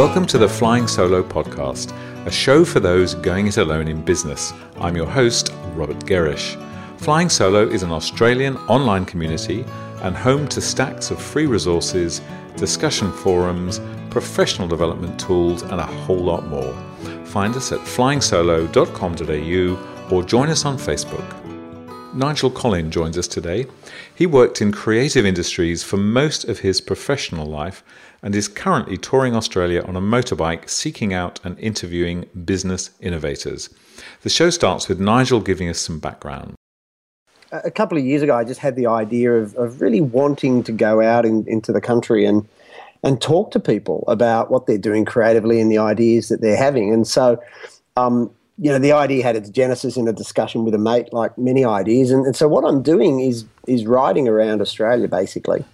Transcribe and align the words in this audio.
Welcome 0.00 0.24
to 0.28 0.38
the 0.38 0.48
Flying 0.48 0.88
Solo 0.88 1.22
podcast, 1.22 1.92
a 2.24 2.30
show 2.30 2.64
for 2.64 2.80
those 2.80 3.14
going 3.14 3.48
it 3.48 3.58
alone 3.58 3.86
in 3.86 4.00
business. 4.00 4.54
I'm 4.78 4.96
your 4.96 5.04
host, 5.04 5.52
Robert 5.74 5.98
Gerrish. 6.06 6.56
Flying 6.96 7.28
Solo 7.28 7.68
is 7.68 7.82
an 7.82 7.92
Australian 7.92 8.56
online 8.60 9.04
community 9.04 9.66
and 10.00 10.16
home 10.16 10.48
to 10.48 10.62
stacks 10.62 11.10
of 11.10 11.20
free 11.20 11.44
resources, 11.44 12.22
discussion 12.56 13.12
forums, 13.12 13.78
professional 14.08 14.68
development 14.68 15.20
tools, 15.20 15.60
and 15.64 15.78
a 15.78 15.84
whole 15.84 16.24
lot 16.24 16.46
more. 16.46 16.72
Find 17.26 17.54
us 17.54 17.70
at 17.70 17.80
flyingsolo.com.au 17.80 20.16
or 20.16 20.22
join 20.22 20.48
us 20.48 20.64
on 20.64 20.78
Facebook. 20.78 21.36
Nigel 22.14 22.50
Collin 22.50 22.90
joins 22.90 23.16
us 23.16 23.28
today. 23.28 23.66
He 24.14 24.26
worked 24.26 24.62
in 24.62 24.72
creative 24.72 25.24
industries 25.24 25.84
for 25.84 25.96
most 25.96 26.44
of 26.44 26.58
his 26.58 26.80
professional 26.80 27.46
life 27.46 27.84
and 28.22 28.34
is 28.34 28.48
currently 28.48 28.96
touring 28.96 29.34
Australia 29.34 29.82
on 29.86 29.96
a 29.96 30.00
motorbike 30.00 30.68
seeking 30.68 31.12
out 31.12 31.40
and 31.44 31.58
interviewing 31.58 32.26
business 32.44 32.90
innovators. 33.00 33.70
The 34.22 34.30
show 34.30 34.50
starts 34.50 34.88
with 34.88 35.00
Nigel 35.00 35.40
giving 35.40 35.68
us 35.68 35.78
some 35.78 35.98
background. 35.98 36.54
A 37.52 37.70
couple 37.70 37.98
of 37.98 38.04
years 38.04 38.22
ago, 38.22 38.36
I 38.36 38.44
just 38.44 38.60
had 38.60 38.76
the 38.76 38.86
idea 38.86 39.32
of, 39.34 39.54
of 39.56 39.80
really 39.80 40.00
wanting 40.00 40.62
to 40.64 40.72
go 40.72 41.02
out 41.02 41.24
in, 41.24 41.44
into 41.48 41.72
the 41.72 41.80
country 41.80 42.24
and 42.24 42.46
and 43.02 43.20
talk 43.20 43.50
to 43.52 43.60
people 43.60 44.04
about 44.08 44.50
what 44.50 44.66
they're 44.66 44.78
doing 44.78 45.04
creatively 45.04 45.60
and 45.60 45.72
the 45.72 45.78
ideas 45.78 46.28
that 46.28 46.42
they're 46.42 46.56
having. 46.56 46.92
And 46.92 47.06
so, 47.06 47.42
um, 47.96 48.30
you 48.58 48.70
know, 48.70 48.78
the 48.78 48.92
idea 48.92 49.22
had 49.22 49.36
its 49.36 49.48
genesis 49.48 49.96
in 49.96 50.06
a 50.06 50.12
discussion 50.12 50.64
with 50.66 50.74
a 50.74 50.78
mate, 50.78 51.10
like 51.12 51.36
many 51.38 51.64
ideas. 51.64 52.10
And, 52.10 52.26
and 52.26 52.36
so, 52.36 52.46
what 52.46 52.64
I'm 52.64 52.82
doing 52.82 53.20
is 53.20 53.44
is 53.66 53.86
riding 53.86 54.28
around 54.28 54.60
Australia, 54.60 55.08
basically, 55.08 55.64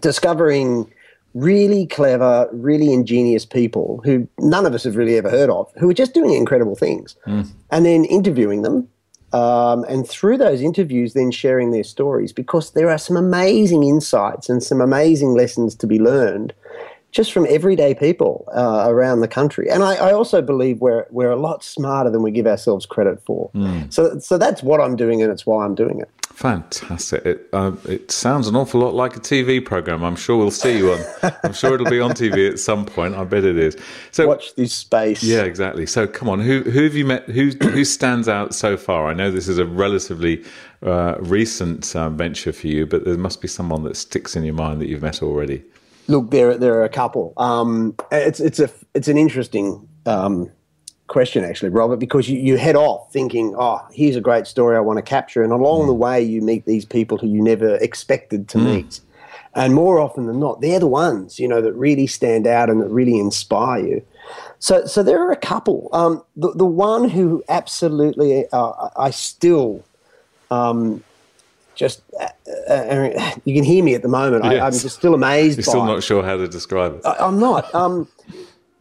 discovering 0.00 0.90
really 1.34 1.86
clever, 1.86 2.48
really 2.52 2.92
ingenious 2.92 3.46
people 3.46 4.00
who 4.04 4.26
none 4.38 4.66
of 4.66 4.74
us 4.74 4.84
have 4.84 4.96
really 4.96 5.16
ever 5.16 5.30
heard 5.30 5.50
of, 5.50 5.70
who 5.78 5.90
are 5.90 5.94
just 5.94 6.14
doing 6.14 6.32
incredible 6.32 6.76
things, 6.76 7.16
mm. 7.26 7.46
and 7.70 7.86
then 7.86 8.04
interviewing 8.04 8.62
them. 8.62 8.88
Um, 9.32 9.84
and 9.84 10.08
through 10.08 10.38
those 10.38 10.60
interviews, 10.60 11.14
then 11.14 11.30
sharing 11.30 11.70
their 11.70 11.84
stories 11.84 12.32
because 12.32 12.72
there 12.72 12.90
are 12.90 12.98
some 12.98 13.16
amazing 13.16 13.84
insights 13.84 14.48
and 14.48 14.60
some 14.60 14.80
amazing 14.80 15.34
lessons 15.34 15.76
to 15.76 15.86
be 15.86 16.00
learned 16.00 16.52
just 17.12 17.32
from 17.32 17.46
everyday 17.48 17.94
people 17.94 18.48
uh, 18.54 18.84
around 18.86 19.20
the 19.20 19.28
country. 19.28 19.68
And 19.68 19.82
I, 19.82 19.96
I, 19.96 20.12
also 20.12 20.40
believe 20.40 20.80
we're 20.80 21.06
we're 21.10 21.30
a 21.30 21.36
lot 21.36 21.64
smarter 21.64 22.10
than 22.10 22.22
we 22.22 22.30
give 22.30 22.46
ourselves 22.46 22.86
credit 22.86 23.20
for. 23.24 23.50
Mm. 23.54 23.92
So 23.92 24.18
so 24.18 24.38
that's 24.38 24.62
what 24.62 24.80
I'm 24.80 24.96
doing, 24.96 25.22
and 25.22 25.32
it's 25.32 25.44
why 25.44 25.64
I'm 25.64 25.74
doing 25.74 26.00
it. 26.00 26.08
Fantastic! 26.32 27.26
It 27.26 27.48
uh, 27.52 27.72
it 27.86 28.10
sounds 28.10 28.46
an 28.48 28.56
awful 28.56 28.80
lot 28.80 28.94
like 28.94 29.16
a 29.16 29.20
TV 29.20 29.64
program. 29.64 30.04
I'm 30.04 30.16
sure 30.16 30.36
we'll 30.36 30.50
see 30.50 30.78
you 30.78 30.92
on. 30.92 31.00
I'm 31.42 31.52
sure 31.52 31.74
it'll 31.74 31.90
be 31.90 32.00
on 32.00 32.12
TV 32.12 32.48
at 32.48 32.58
some 32.58 32.86
point. 32.86 33.14
I 33.14 33.24
bet 33.24 33.44
it 33.44 33.58
is. 33.58 33.76
So 34.12 34.28
watch 34.28 34.54
this 34.54 34.72
space. 34.72 35.22
Yeah, 35.22 35.42
exactly. 35.42 35.86
So 35.86 36.06
come 36.06 36.28
on, 36.28 36.40
who 36.40 36.62
who 36.62 36.84
have 36.84 36.94
you 36.94 37.04
met? 37.04 37.24
Who 37.24 37.50
who 37.60 37.84
stands 37.84 38.28
out 38.28 38.54
so 38.54 38.76
far? 38.76 39.08
I 39.08 39.14
know 39.14 39.30
this 39.30 39.48
is 39.48 39.58
a 39.58 39.66
relatively 39.66 40.44
uh, 40.82 41.16
recent 41.18 41.94
uh, 41.96 42.08
venture 42.08 42.52
for 42.52 42.68
you, 42.68 42.86
but 42.86 43.04
there 43.04 43.18
must 43.18 43.40
be 43.40 43.48
someone 43.48 43.82
that 43.82 43.96
sticks 43.96 44.36
in 44.36 44.44
your 44.44 44.54
mind 44.54 44.80
that 44.80 44.88
you've 44.88 45.02
met 45.02 45.22
already. 45.22 45.64
Look, 46.10 46.32
there 46.32 46.58
there 46.58 46.74
are 46.74 46.84
a 46.84 46.88
couple. 46.88 47.32
Um, 47.36 47.94
it's 48.10 48.40
it's 48.40 48.58
a 48.58 48.68
it's 48.94 49.06
an 49.06 49.16
interesting 49.16 49.88
um, 50.06 50.50
question 51.06 51.44
actually, 51.44 51.68
Robert, 51.68 51.98
because 51.98 52.28
you, 52.28 52.36
you 52.36 52.56
head 52.56 52.74
off 52.74 53.12
thinking, 53.12 53.54
oh, 53.56 53.80
here's 53.92 54.16
a 54.16 54.20
great 54.20 54.48
story 54.48 54.76
I 54.76 54.80
want 54.80 54.96
to 54.96 55.02
capture, 55.02 55.44
and 55.44 55.52
along 55.52 55.82
mm. 55.82 55.86
the 55.86 55.94
way 55.94 56.20
you 56.20 56.42
meet 56.42 56.64
these 56.66 56.84
people 56.84 57.16
who 57.16 57.28
you 57.28 57.40
never 57.40 57.76
expected 57.76 58.48
to 58.48 58.58
mm. 58.58 58.64
meet, 58.64 59.00
and 59.54 59.72
more 59.72 60.00
often 60.00 60.26
than 60.26 60.40
not, 60.40 60.60
they're 60.60 60.80
the 60.80 60.88
ones 60.88 61.38
you 61.38 61.46
know 61.46 61.62
that 61.62 61.74
really 61.74 62.08
stand 62.08 62.44
out 62.44 62.68
and 62.68 62.80
that 62.80 62.88
really 62.88 63.16
inspire 63.16 63.86
you. 63.86 64.04
So 64.58 64.86
so 64.86 65.04
there 65.04 65.22
are 65.22 65.30
a 65.30 65.36
couple. 65.36 65.90
Um, 65.92 66.24
the 66.34 66.50
the 66.54 66.66
one 66.66 67.08
who 67.08 67.44
absolutely 67.48 68.46
uh, 68.52 68.88
I 68.96 69.10
still 69.10 69.84
um, 70.50 71.04
just 71.80 72.02
uh, 72.20 72.72
uh, 72.72 73.30
you 73.44 73.54
can 73.54 73.64
hear 73.64 73.82
me 73.82 73.94
at 73.94 74.02
the 74.02 74.08
moment. 74.08 74.44
Yes. 74.44 74.62
I, 74.62 74.66
am 74.66 74.72
just 74.72 74.96
still 74.96 75.14
amazed. 75.14 75.56
You're 75.56 75.64
still 75.64 75.86
not 75.86 76.02
sure 76.04 76.22
how 76.22 76.36
to 76.36 76.46
describe 76.46 76.96
it. 76.96 77.06
I, 77.06 77.26
am 77.26 77.40
not. 77.40 77.74
Um, 77.74 78.06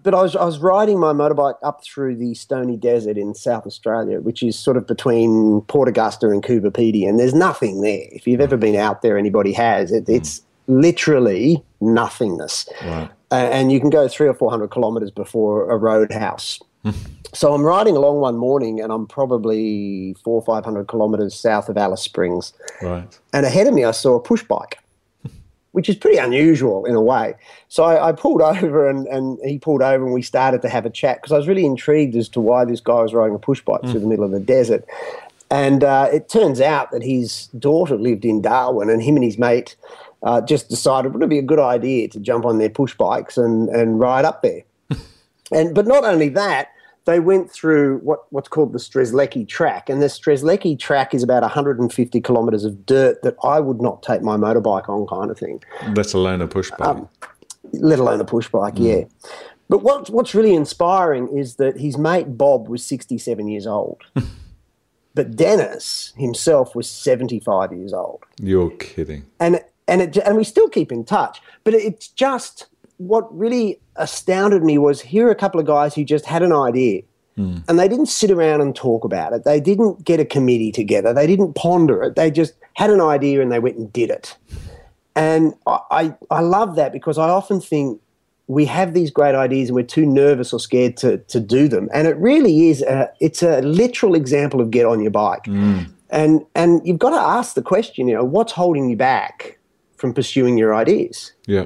but 0.04 0.14
I 0.14 0.22
was 0.22 0.36
I 0.36 0.44
was 0.44 0.60
riding 0.60 1.00
my 1.00 1.14
motorbike 1.14 1.56
up 1.64 1.82
through 1.84 2.18
the 2.18 2.36
Stony 2.36 2.76
Desert 2.76 3.18
in 3.18 3.34
South 3.34 3.66
Australia, 3.66 4.20
which 4.20 4.44
is 4.44 4.59
sort 4.59 4.76
of 4.76 4.86
between 4.86 5.62
Port 5.62 5.88
Augusta 5.88 6.30
and 6.30 6.44
Coober 6.44 6.72
Pedy, 6.72 7.08
and 7.08 7.18
there's 7.18 7.34
nothing 7.34 7.82
there. 7.82 8.06
If 8.12 8.28
you've 8.28 8.42
ever 8.42 8.58
been 8.58 8.76
out 8.76 9.02
there, 9.02 9.18
anybody 9.18 9.54
has. 9.54 9.92
It, 9.94 10.08
it's 10.09 10.42
literally 10.68 11.64
nothingness, 11.80 12.68
right. 12.84 13.09
uh, 13.32 13.36
and 13.36 13.72
you 13.72 13.80
can 13.80 13.90
go 13.90 14.09
three 14.09 14.28
or 14.28 14.34
four 14.34 14.52
hundred 14.52 14.72
kilometres 14.72 15.12
before 15.12 15.72
a 15.72 15.78
roadhouse. 15.78 16.59
So 17.34 17.53
I'm 17.53 17.63
riding 17.63 17.95
along 17.95 18.19
one 18.19 18.38
morning, 18.38 18.79
and 18.79 18.91
I'm 18.91 19.06
probably 19.06 20.16
four 20.23 20.35
or 20.35 20.45
five 20.45 20.66
hundred 20.66 20.88
kilometres 20.88 21.35
south 21.35 21.69
of 21.69 21.78
Alice 21.78 22.01
Springs. 22.01 22.53
Right. 22.81 23.19
And 23.34 23.45
ahead 23.45 23.67
of 23.67 23.73
me, 23.73 23.84
I 23.84 23.91
saw 23.91 24.16
a 24.16 24.19
push 24.19 24.44
bike, 24.44 24.79
which 25.72 25.90
is 25.90 25.95
pretty 25.95 26.17
unusual 26.17 26.85
in 26.85 26.95
a 26.95 27.01
way. 27.01 27.35
So 27.67 27.84
I, 27.84 28.09
I 28.09 28.12
pulled 28.13 28.41
over, 28.41 28.90
and, 28.90 29.07
and 29.07 29.38
he 29.44 29.59
pulled 29.59 29.81
over, 29.81 30.03
and 30.06 30.13
we 30.13 30.22
started 30.22 30.62
to 30.63 30.69
have 30.69 30.85
a 30.85 30.90
chat 30.90 31.17
because 31.17 31.31
I 31.31 31.38
was 31.38 31.47
really 31.47 31.66
intrigued 31.66 32.16
as 32.16 32.29
to 32.29 32.40
why 32.40 32.66
this 32.66 32.79
guy 32.79 33.01
was 33.01 33.13
riding 33.13 33.35
a 33.35 33.40
push 33.40 33.61
bike 33.61 33.81
mm. 33.81 33.91
through 33.91 34.01
the 34.01 34.07
middle 34.07 34.25
of 34.25 34.31
the 34.31 34.40
desert. 34.40 34.85
And 35.51 35.84
uh, 35.84 36.09
it 36.13 36.29
turns 36.29 36.61
out 36.61 36.91
that 36.91 37.01
his 37.01 37.47
daughter 37.57 37.97
lived 37.97 38.23
in 38.23 38.41
Darwin, 38.41 38.90
and 38.90 39.01
him 39.01 39.16
and 39.16 39.25
his 39.25 39.38
mate 39.38 39.75
uh, 40.23 40.41
just 40.41 40.69
decided 40.69 41.09
it 41.09 41.13
would 41.13 41.23
it 41.23 41.29
be 41.29 41.40
a 41.40 41.44
good 41.44 41.59
idea 41.59 42.07
to 42.09 42.19
jump 42.19 42.46
on 42.46 42.57
their 42.57 42.69
push 42.69 42.96
bikes 42.96 43.38
and, 43.38 43.69
and 43.69 44.00
ride 44.00 44.25
up 44.25 44.41
there. 44.41 44.61
And 45.52 45.74
but 45.74 45.88
not 45.88 46.04
only 46.04 46.30
that, 46.30 46.70
they 47.06 47.20
went 47.20 47.50
through 47.50 48.00
what, 48.00 48.32
what's 48.32 48.48
called 48.48 48.74
the 48.74 48.80
Strzelecki 48.80 49.48
track, 49.48 49.90
and 49.90 50.02
the 50.02 50.08
Strzelecki 50.08 50.78
track 50.78 51.14
is 51.14 51.24
about 51.24 51.42
150 51.42 52.22
kilometres 52.22 52.66
of 52.66 52.86
dirt 52.86 53.22
that 53.24 53.36
I 53.44 53.59
would 53.59 53.82
not 53.82 54.04
take 54.04 54.22
my 54.22 54.38
motorbike 54.38 54.88
on, 54.90 55.08
kind 55.08 55.32
of 55.32 55.38
thing. 55.38 55.64
Let 55.96 56.14
alone 56.14 56.42
a 56.42 56.48
push 56.48 56.70
bike. 56.72 56.82
Um, 56.82 57.09
let 57.74 58.00
alone 58.00 58.22
a 58.22 58.26
push 58.26 58.48
bike, 58.50 58.76
mm. 58.76 58.86
yeah. 58.86 59.30
But 59.70 59.84
what's 59.84 60.09
what's 60.09 60.34
really 60.34 60.54
inspiring 60.54 61.36
is 61.38 61.56
that 61.56 61.78
his 61.78 61.98
mate 61.98 62.38
Bob 62.38 62.68
was 62.68 62.84
67 62.86 63.48
years 63.48 63.68
old. 63.68 64.02
but 65.14 65.36
Dennis 65.36 66.14
himself 66.18 66.76
was 66.76 66.90
75 66.90 67.74
years 67.74 67.94
old. 67.94 68.24
You're 68.42 68.72
kidding. 68.72 69.26
And 69.40 69.62
and 69.88 70.02
it, 70.02 70.18
and 70.18 70.38
we 70.38 70.44
still 70.44 70.70
keep 70.70 70.92
in 70.92 71.06
touch. 71.06 71.42
But 71.64 71.76
it's 71.76 72.08
just 72.08 72.68
what 73.00 73.26
really 73.36 73.80
astounded 73.96 74.62
me 74.62 74.78
was 74.78 75.02
here 75.02 75.28
are 75.28 75.32
a 75.32 75.36
couple 75.36 75.60
of 75.60 75.66
guys 75.66 75.96
who 75.96 76.04
just 76.04 76.26
had 76.26 76.44
an 76.44 76.52
idea 76.52 77.02
mm. 77.38 77.64
and 77.68 77.80
they 77.80 77.88
didn't 77.88 78.08
sit 78.08 78.30
around 78.30 78.62
and 78.62 78.76
talk 78.76 79.06
about 79.06 79.32
it. 79.32 79.46
They 79.46 79.60
didn't 79.62 80.04
get 80.04 80.20
a 80.20 80.26
committee 80.26 80.72
together. 80.72 81.14
They 81.14 81.26
didn't 81.26 81.54
ponder 81.54 82.04
it. 82.04 82.16
They 82.16 82.30
just 82.30 82.54
had 82.74 82.90
an 82.90 83.00
idea 83.00 83.42
and 83.42 83.52
they 83.52 83.59
went 83.59 83.78
and 83.78 83.92
did 83.92 84.09
it. 84.09 84.38
And 85.16 85.54
I, 85.66 85.80
I, 85.92 86.16
I 86.30 86.42
love 86.42 86.76
that 86.76 86.92
because 86.92 87.18
I 87.18 87.30
often 87.30 87.62
think 87.62 88.02
we 88.48 88.66
have 88.66 88.94
these 88.94 89.12
great 89.12 89.36
ideas 89.36 89.70
and 89.70 89.76
we're 89.76 89.84
too 89.84 90.06
nervous 90.06 90.52
or 90.52 90.59
scared 90.59 90.98
to, 90.98 91.20
to 91.20 91.40
do 91.40 91.70
them. 91.70 91.88
And 91.94 92.06
it 92.06 92.18
really 92.18 92.68
is, 92.68 92.82
a, 92.82 93.09
it's 93.22 93.42
a 93.42 93.62
literal 93.62 94.14
example 94.14 94.59
of 94.59 94.72
get 94.72 94.86
on 94.86 95.02
your 95.02 95.12
bike. 95.12 95.44
Mm. 95.44 95.90
And, 96.09 96.46
and 96.54 96.82
you've 96.86 97.00
got 97.00 97.12
to 97.12 97.16
ask 97.16 97.56
the 97.56 97.62
question, 97.62 98.09
you 98.09 98.16
know, 98.16 98.26
what's 98.26 98.52
holding 98.52 98.90
you 98.90 98.98
back? 98.98 99.59
From 100.00 100.14
pursuing 100.14 100.58
your 100.58 100.74
ideas. 100.74 101.34
Yeah, 101.46 101.66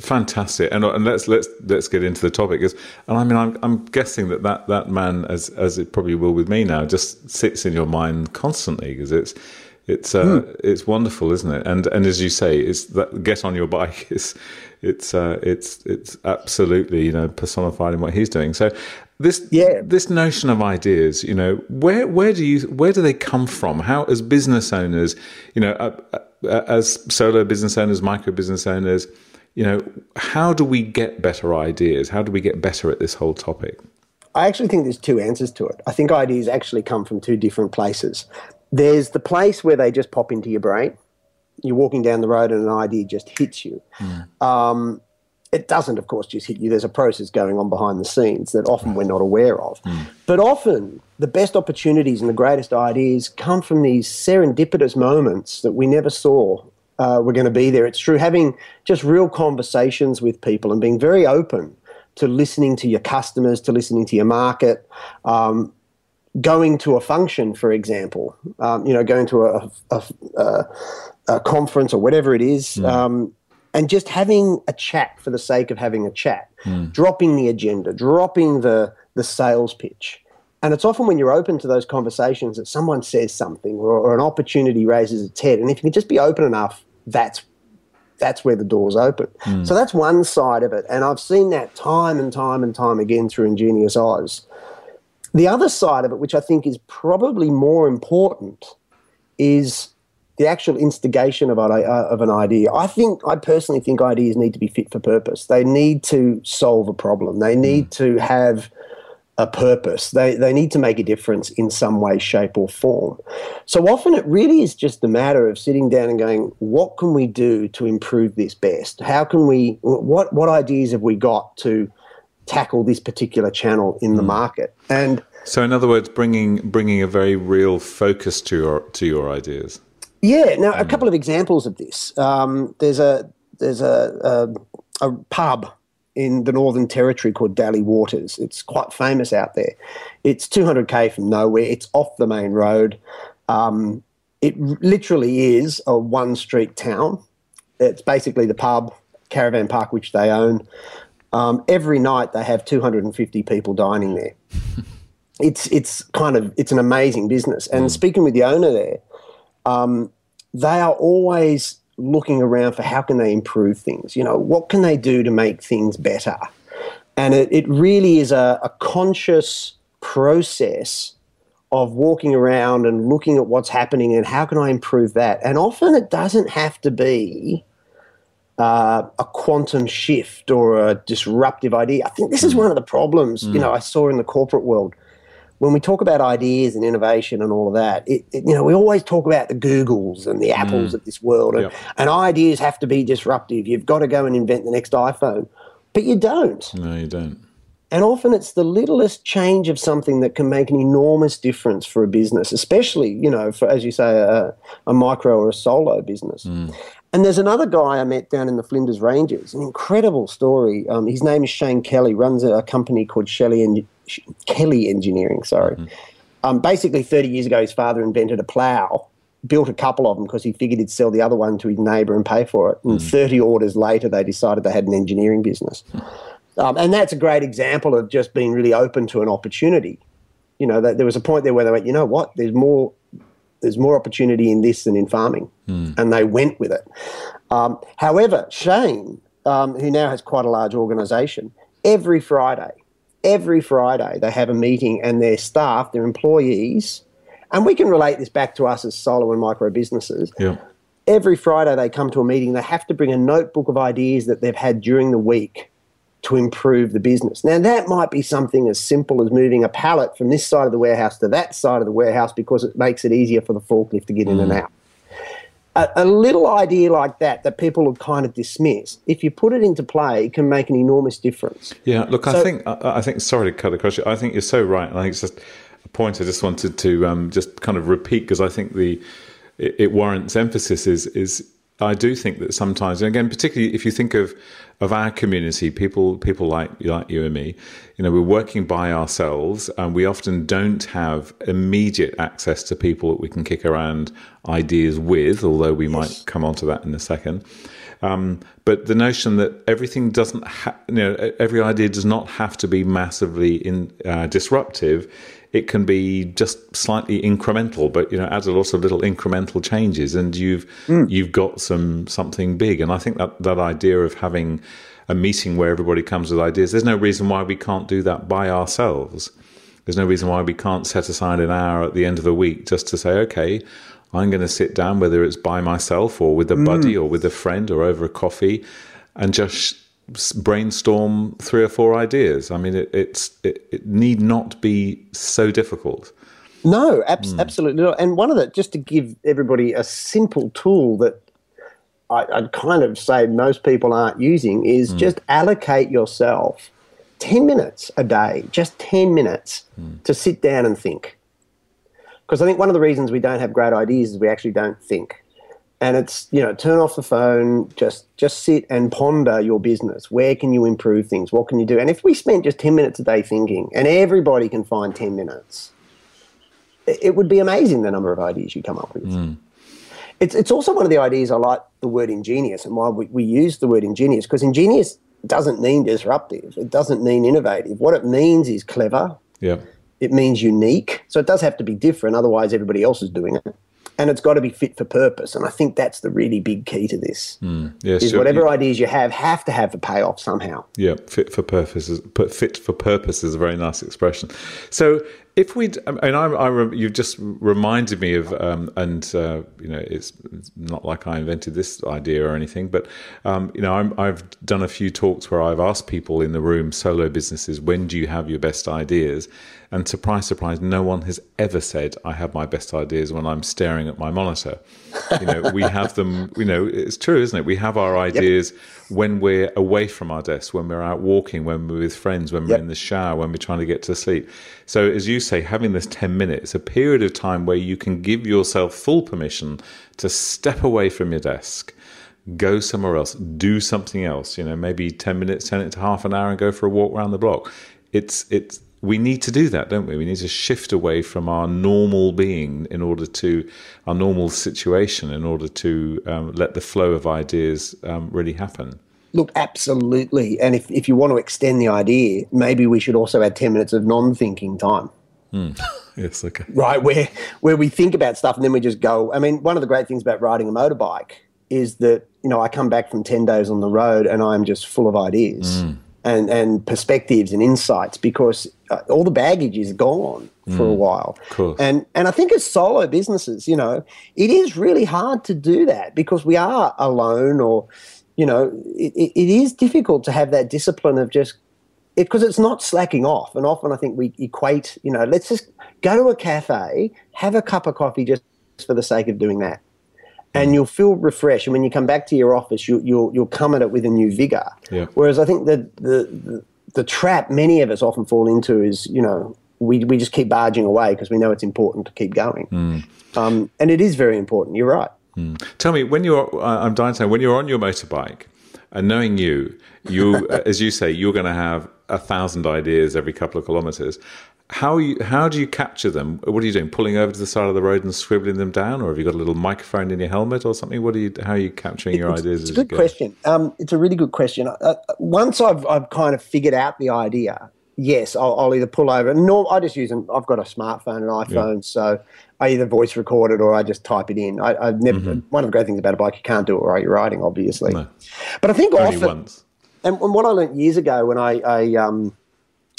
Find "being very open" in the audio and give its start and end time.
60.80-61.76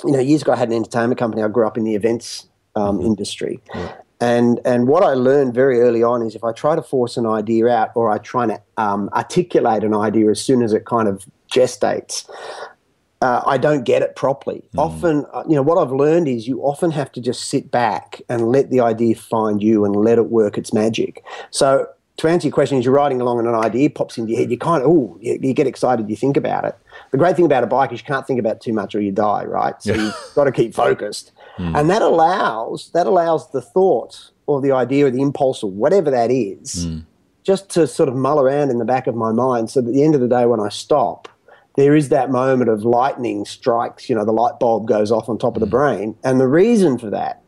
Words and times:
you 0.03 0.11
know, 0.11 0.19
years 0.19 0.41
ago 0.41 0.53
I 0.53 0.57
had 0.57 0.69
an 0.69 0.75
entertainment 0.75 1.19
company. 1.19 1.43
I 1.43 1.47
grew 1.47 1.67
up 1.67 1.77
in 1.77 1.83
the 1.83 1.95
events 1.95 2.47
um, 2.75 2.97
mm-hmm. 2.97 3.07
industry. 3.07 3.59
Yeah. 3.73 3.95
And, 4.19 4.61
and 4.63 4.87
what 4.87 5.03
I 5.03 5.15
learned 5.15 5.53
very 5.53 5.81
early 5.81 6.01
on 6.01 6.21
is 6.21 6.33
if 6.33 6.45
I 6.45 6.53
try 6.53 6.75
to 6.75 6.81
force 6.81 7.17
an 7.17 7.25
idea 7.25 7.67
out 7.67 7.91
or 7.93 8.09
I 8.09 8.19
try 8.19 8.45
to 8.45 8.61
um, 8.77 9.09
articulate 9.11 9.83
an 9.83 9.93
idea 9.93 10.29
as 10.29 10.41
soon 10.41 10.61
as 10.61 10.71
it 10.71 10.85
kind 10.85 11.09
of 11.09 11.25
gestates, 11.51 12.29
uh, 13.23 13.41
I 13.45 13.57
don't 13.57 13.83
get 13.83 14.01
it 14.01 14.15
properly. 14.15 14.63
Mm. 14.75 14.79
Often, 14.79 15.25
uh, 15.33 15.43
you 15.47 15.55
know, 15.55 15.61
what 15.61 15.77
I've 15.77 15.91
learned 15.91 16.27
is 16.27 16.47
you 16.47 16.61
often 16.61 16.91
have 16.91 17.11
to 17.13 17.21
just 17.21 17.49
sit 17.49 17.71
back 17.71 18.21
and 18.29 18.49
let 18.49 18.69
the 18.69 18.81
idea 18.81 19.15
find 19.15 19.63
you 19.63 19.85
and 19.85 19.95
let 19.95 20.17
it 20.17 20.29
work 20.29 20.57
its 20.57 20.73
magic. 20.73 21.23
So, 21.49 21.87
to 22.17 22.27
answer 22.27 22.47
your 22.47 22.53
question, 22.53 22.77
as 22.77 22.85
you're 22.85 22.93
riding 22.93 23.21
along 23.21 23.39
and 23.39 23.47
an 23.47 23.55
idea 23.55 23.89
pops 23.89 24.17
into 24.17 24.31
your 24.31 24.39
head, 24.41 24.51
you 24.51 24.57
kind 24.57 24.83
of, 24.83 24.89
oh, 24.89 25.17
you, 25.19 25.39
you, 25.41 25.53
get 25.53 25.67
excited, 25.67 26.09
you 26.09 26.15
think 26.15 26.37
about 26.37 26.63
it. 26.63 26.77
The 27.13 27.19
great 27.19 27.35
thing 27.35 27.45
about 27.45 27.63
a 27.63 27.67
bike 27.67 27.91
is 27.91 27.99
you 27.99 28.07
can't 28.07 28.25
think 28.25 28.39
about 28.39 28.59
too 28.59 28.73
much 28.73 28.95
or 28.95 28.99
you 28.99 29.11
die, 29.11 29.45
right? 29.45 29.79
So 29.83 29.93
yeah. 29.93 30.01
you've 30.01 30.15
got 30.33 30.45
to 30.45 30.51
keep 30.51 30.73
focused. 30.73 31.31
Mm. 31.59 31.79
And 31.79 31.89
that 31.91 32.01
allows, 32.01 32.89
that 32.95 33.05
allows 33.05 33.51
the 33.51 33.61
thought 33.61 34.31
or 34.47 34.59
the 34.59 34.71
idea 34.71 35.05
or 35.05 35.11
the 35.11 35.21
impulse 35.21 35.61
or 35.61 35.69
whatever 35.69 36.09
that 36.09 36.31
is, 36.31 36.87
mm. 36.87 37.05
just 37.43 37.69
to 37.69 37.85
sort 37.85 38.09
of 38.09 38.15
mull 38.15 38.39
around 38.39 38.71
in 38.71 38.79
the 38.79 38.85
back 38.85 39.05
of 39.05 39.13
my 39.13 39.31
mind. 39.31 39.69
So 39.69 39.81
at 39.81 39.85
the 39.85 40.03
end 40.03 40.15
of 40.15 40.21
the 40.21 40.27
day, 40.27 40.47
when 40.47 40.59
I 40.59 40.69
stop, 40.69 41.27
there 41.75 41.95
is 41.95 42.09
that 42.09 42.31
moment 42.31 42.71
of 42.71 42.83
lightning 42.83 43.45
strikes, 43.45 44.09
you 44.09 44.15
know, 44.15 44.25
the 44.25 44.31
light 44.31 44.59
bulb 44.59 44.87
goes 44.87 45.11
off 45.11 45.29
on 45.29 45.37
top 45.37 45.55
of 45.55 45.59
the 45.59 45.67
mm. 45.67 45.77
brain. 45.77 46.17
And 46.23 46.39
the 46.39 46.47
reason 46.47 46.97
for 46.97 47.11
that, 47.11 47.43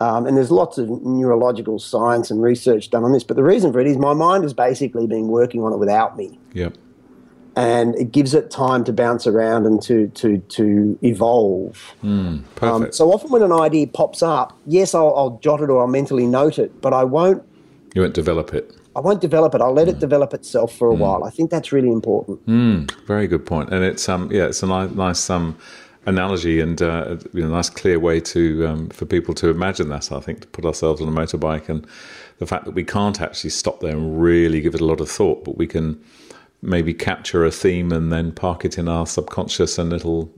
um, 0.00 0.26
and 0.26 0.34
there's 0.34 0.50
lots 0.50 0.78
of 0.78 0.88
neurological 0.88 1.78
science 1.78 2.30
and 2.30 2.42
research 2.42 2.88
done 2.88 3.04
on 3.04 3.12
this, 3.12 3.22
but 3.22 3.36
the 3.36 3.44
reason 3.44 3.70
for 3.70 3.80
it 3.80 3.86
is 3.86 3.98
my 3.98 4.14
mind 4.14 4.44
has 4.44 4.54
basically 4.54 5.06
been 5.06 5.28
working 5.28 5.62
on 5.62 5.74
it 5.74 5.76
without 5.76 6.16
me. 6.16 6.38
Yep. 6.54 6.78
And 7.56 7.96
it 7.96 8.12
gives 8.12 8.32
it 8.32 8.50
time 8.50 8.84
to 8.84 8.92
bounce 8.92 9.26
around 9.26 9.66
and 9.66 9.82
to 9.82 10.08
to 10.08 10.38
to 10.38 10.98
evolve. 11.02 11.94
Mm, 12.02 12.44
perfect. 12.54 12.86
Um, 12.86 12.92
so 12.92 13.12
often 13.12 13.30
when 13.30 13.42
an 13.42 13.52
idea 13.52 13.86
pops 13.86 14.22
up, 14.22 14.56
yes, 14.66 14.94
I'll, 14.94 15.14
I'll 15.16 15.38
jot 15.42 15.60
it 15.60 15.68
or 15.68 15.80
I'll 15.80 15.88
mentally 15.88 16.26
note 16.26 16.58
it, 16.58 16.80
but 16.80 16.92
I 16.92 17.04
won't. 17.04 17.42
You 17.94 18.02
won't 18.02 18.14
develop 18.14 18.54
it. 18.54 18.72
I 18.94 19.00
won't 19.00 19.20
develop 19.20 19.54
it. 19.54 19.60
I'll 19.60 19.72
let 19.72 19.88
mm. 19.88 19.92
it 19.92 19.98
develop 19.98 20.32
itself 20.32 20.74
for 20.74 20.90
a 20.90 20.94
mm. 20.94 20.98
while. 20.98 21.24
I 21.24 21.30
think 21.30 21.50
that's 21.50 21.72
really 21.72 21.90
important. 21.90 22.44
Mm. 22.46 22.90
Very 23.06 23.26
good 23.26 23.44
point. 23.44 23.72
And 23.72 23.84
it's 23.84 24.08
um 24.08 24.30
yeah, 24.30 24.46
it's 24.46 24.62
a 24.62 24.66
nice, 24.66 24.90
nice 24.90 25.30
um 25.30 25.56
analogy 26.06 26.60
and 26.60 26.80
uh, 26.80 27.16
you 27.32 27.42
know, 27.42 27.48
a 27.48 27.52
nice 27.52 27.70
clear 27.70 27.98
way 27.98 28.20
to 28.20 28.66
um, 28.66 28.88
for 28.88 29.06
people 29.06 29.34
to 29.34 29.48
imagine 29.48 29.88
that. 29.90 30.10
I 30.12 30.20
think 30.20 30.40
to 30.42 30.46
put 30.48 30.64
ourselves 30.64 31.00
on 31.00 31.08
a 31.08 31.12
motorbike 31.12 31.68
and 31.68 31.86
the 32.38 32.46
fact 32.46 32.64
that 32.64 32.72
we 32.72 32.84
can't 32.84 33.20
actually 33.20 33.50
stop 33.50 33.80
there 33.80 33.92
and 33.92 34.20
really 34.20 34.60
give 34.60 34.74
it 34.74 34.80
a 34.80 34.84
lot 34.84 35.00
of 35.00 35.10
thought, 35.10 35.44
but 35.44 35.56
we 35.58 35.66
can 35.66 36.02
maybe 36.62 36.92
capture 36.92 37.44
a 37.44 37.50
theme 37.50 37.90
and 37.90 38.12
then 38.12 38.32
park 38.32 38.64
it 38.64 38.76
in 38.76 38.86
our 38.86 39.06
subconscious 39.06 39.78
and 39.78 39.92
it'll 39.92 40.30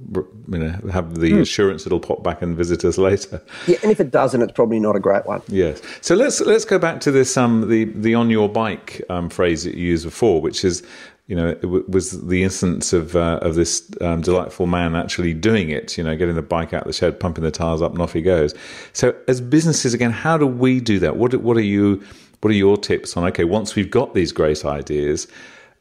you 0.49 0.59
know 0.59 0.71
have 0.91 1.17
the 1.17 1.33
mm. 1.33 1.41
assurance 1.41 1.85
it'll 1.85 2.01
pop 2.01 2.23
back 2.23 2.43
and 2.43 2.57
visit 2.57 2.85
us 2.85 2.97
later 3.09 3.43
yeah 3.67 3.77
and 3.83 3.91
if 3.91 3.99
it 3.99 4.11
doesn't 4.11 4.41
it's 4.43 4.53
probably 4.53 4.79
not 4.79 4.95
a 4.95 5.01
great 5.01 5.27
one 5.27 5.43
yes 5.49 5.83
so 6.01 6.15
let's 6.15 6.41
let's 6.43 6.65
go 6.65 6.79
back 6.79 7.01
to 7.01 7.11
this 7.11 7.37
um 7.37 7.69
the 7.69 7.85
the 7.85 8.15
on 8.15 8.31
your 8.31 8.49
bike 8.49 9.03
um, 9.09 9.29
phrase 9.29 9.65
that 9.65 9.75
you 9.75 9.89
used 9.89 10.05
before 10.05 10.41
which 10.41 10.65
is 10.65 10.83
you 11.29 11.37
know, 11.37 11.49
it 11.49 11.63
w- 11.63 11.85
was 11.89 12.27
the 12.27 12.43
instance 12.43 12.93
of 12.93 13.15
uh, 13.15 13.39
of 13.43 13.55
this 13.55 13.91
um, 14.01 14.21
delightful 14.21 14.67
man 14.67 14.97
actually 14.97 15.33
doing 15.33 15.71
it. 15.71 15.97
You 15.97 16.05
know, 16.05 16.17
getting 16.17 16.35
the 16.35 16.43
bike 16.43 16.75
out 16.75 16.83
of 16.83 16.89
the 16.89 16.93
shed, 16.93 17.21
pumping 17.21 17.45
the 17.45 17.51
tires 17.51 17.81
up, 17.81 17.93
and 17.93 18.03
off 18.03 18.13
he 18.13 18.23
goes. 18.23 18.55
So, 18.93 19.15
as 19.29 19.41
businesses, 19.41 19.95
again, 19.95 20.11
how 20.11 20.37
do 20.37 20.47
we 20.47 20.81
do 20.81 20.99
that? 20.99 21.17
What 21.17 21.35
what 21.37 21.57
are 21.57 21.61
you? 21.63 22.03
What 22.41 22.51
are 22.51 22.57
your 22.57 22.77
tips 22.77 23.17
on? 23.17 23.25
Okay, 23.29 23.45
once 23.45 23.77
we've 23.77 23.91
got 23.91 24.15
these 24.15 24.33
great 24.33 24.65
ideas. 24.65 25.29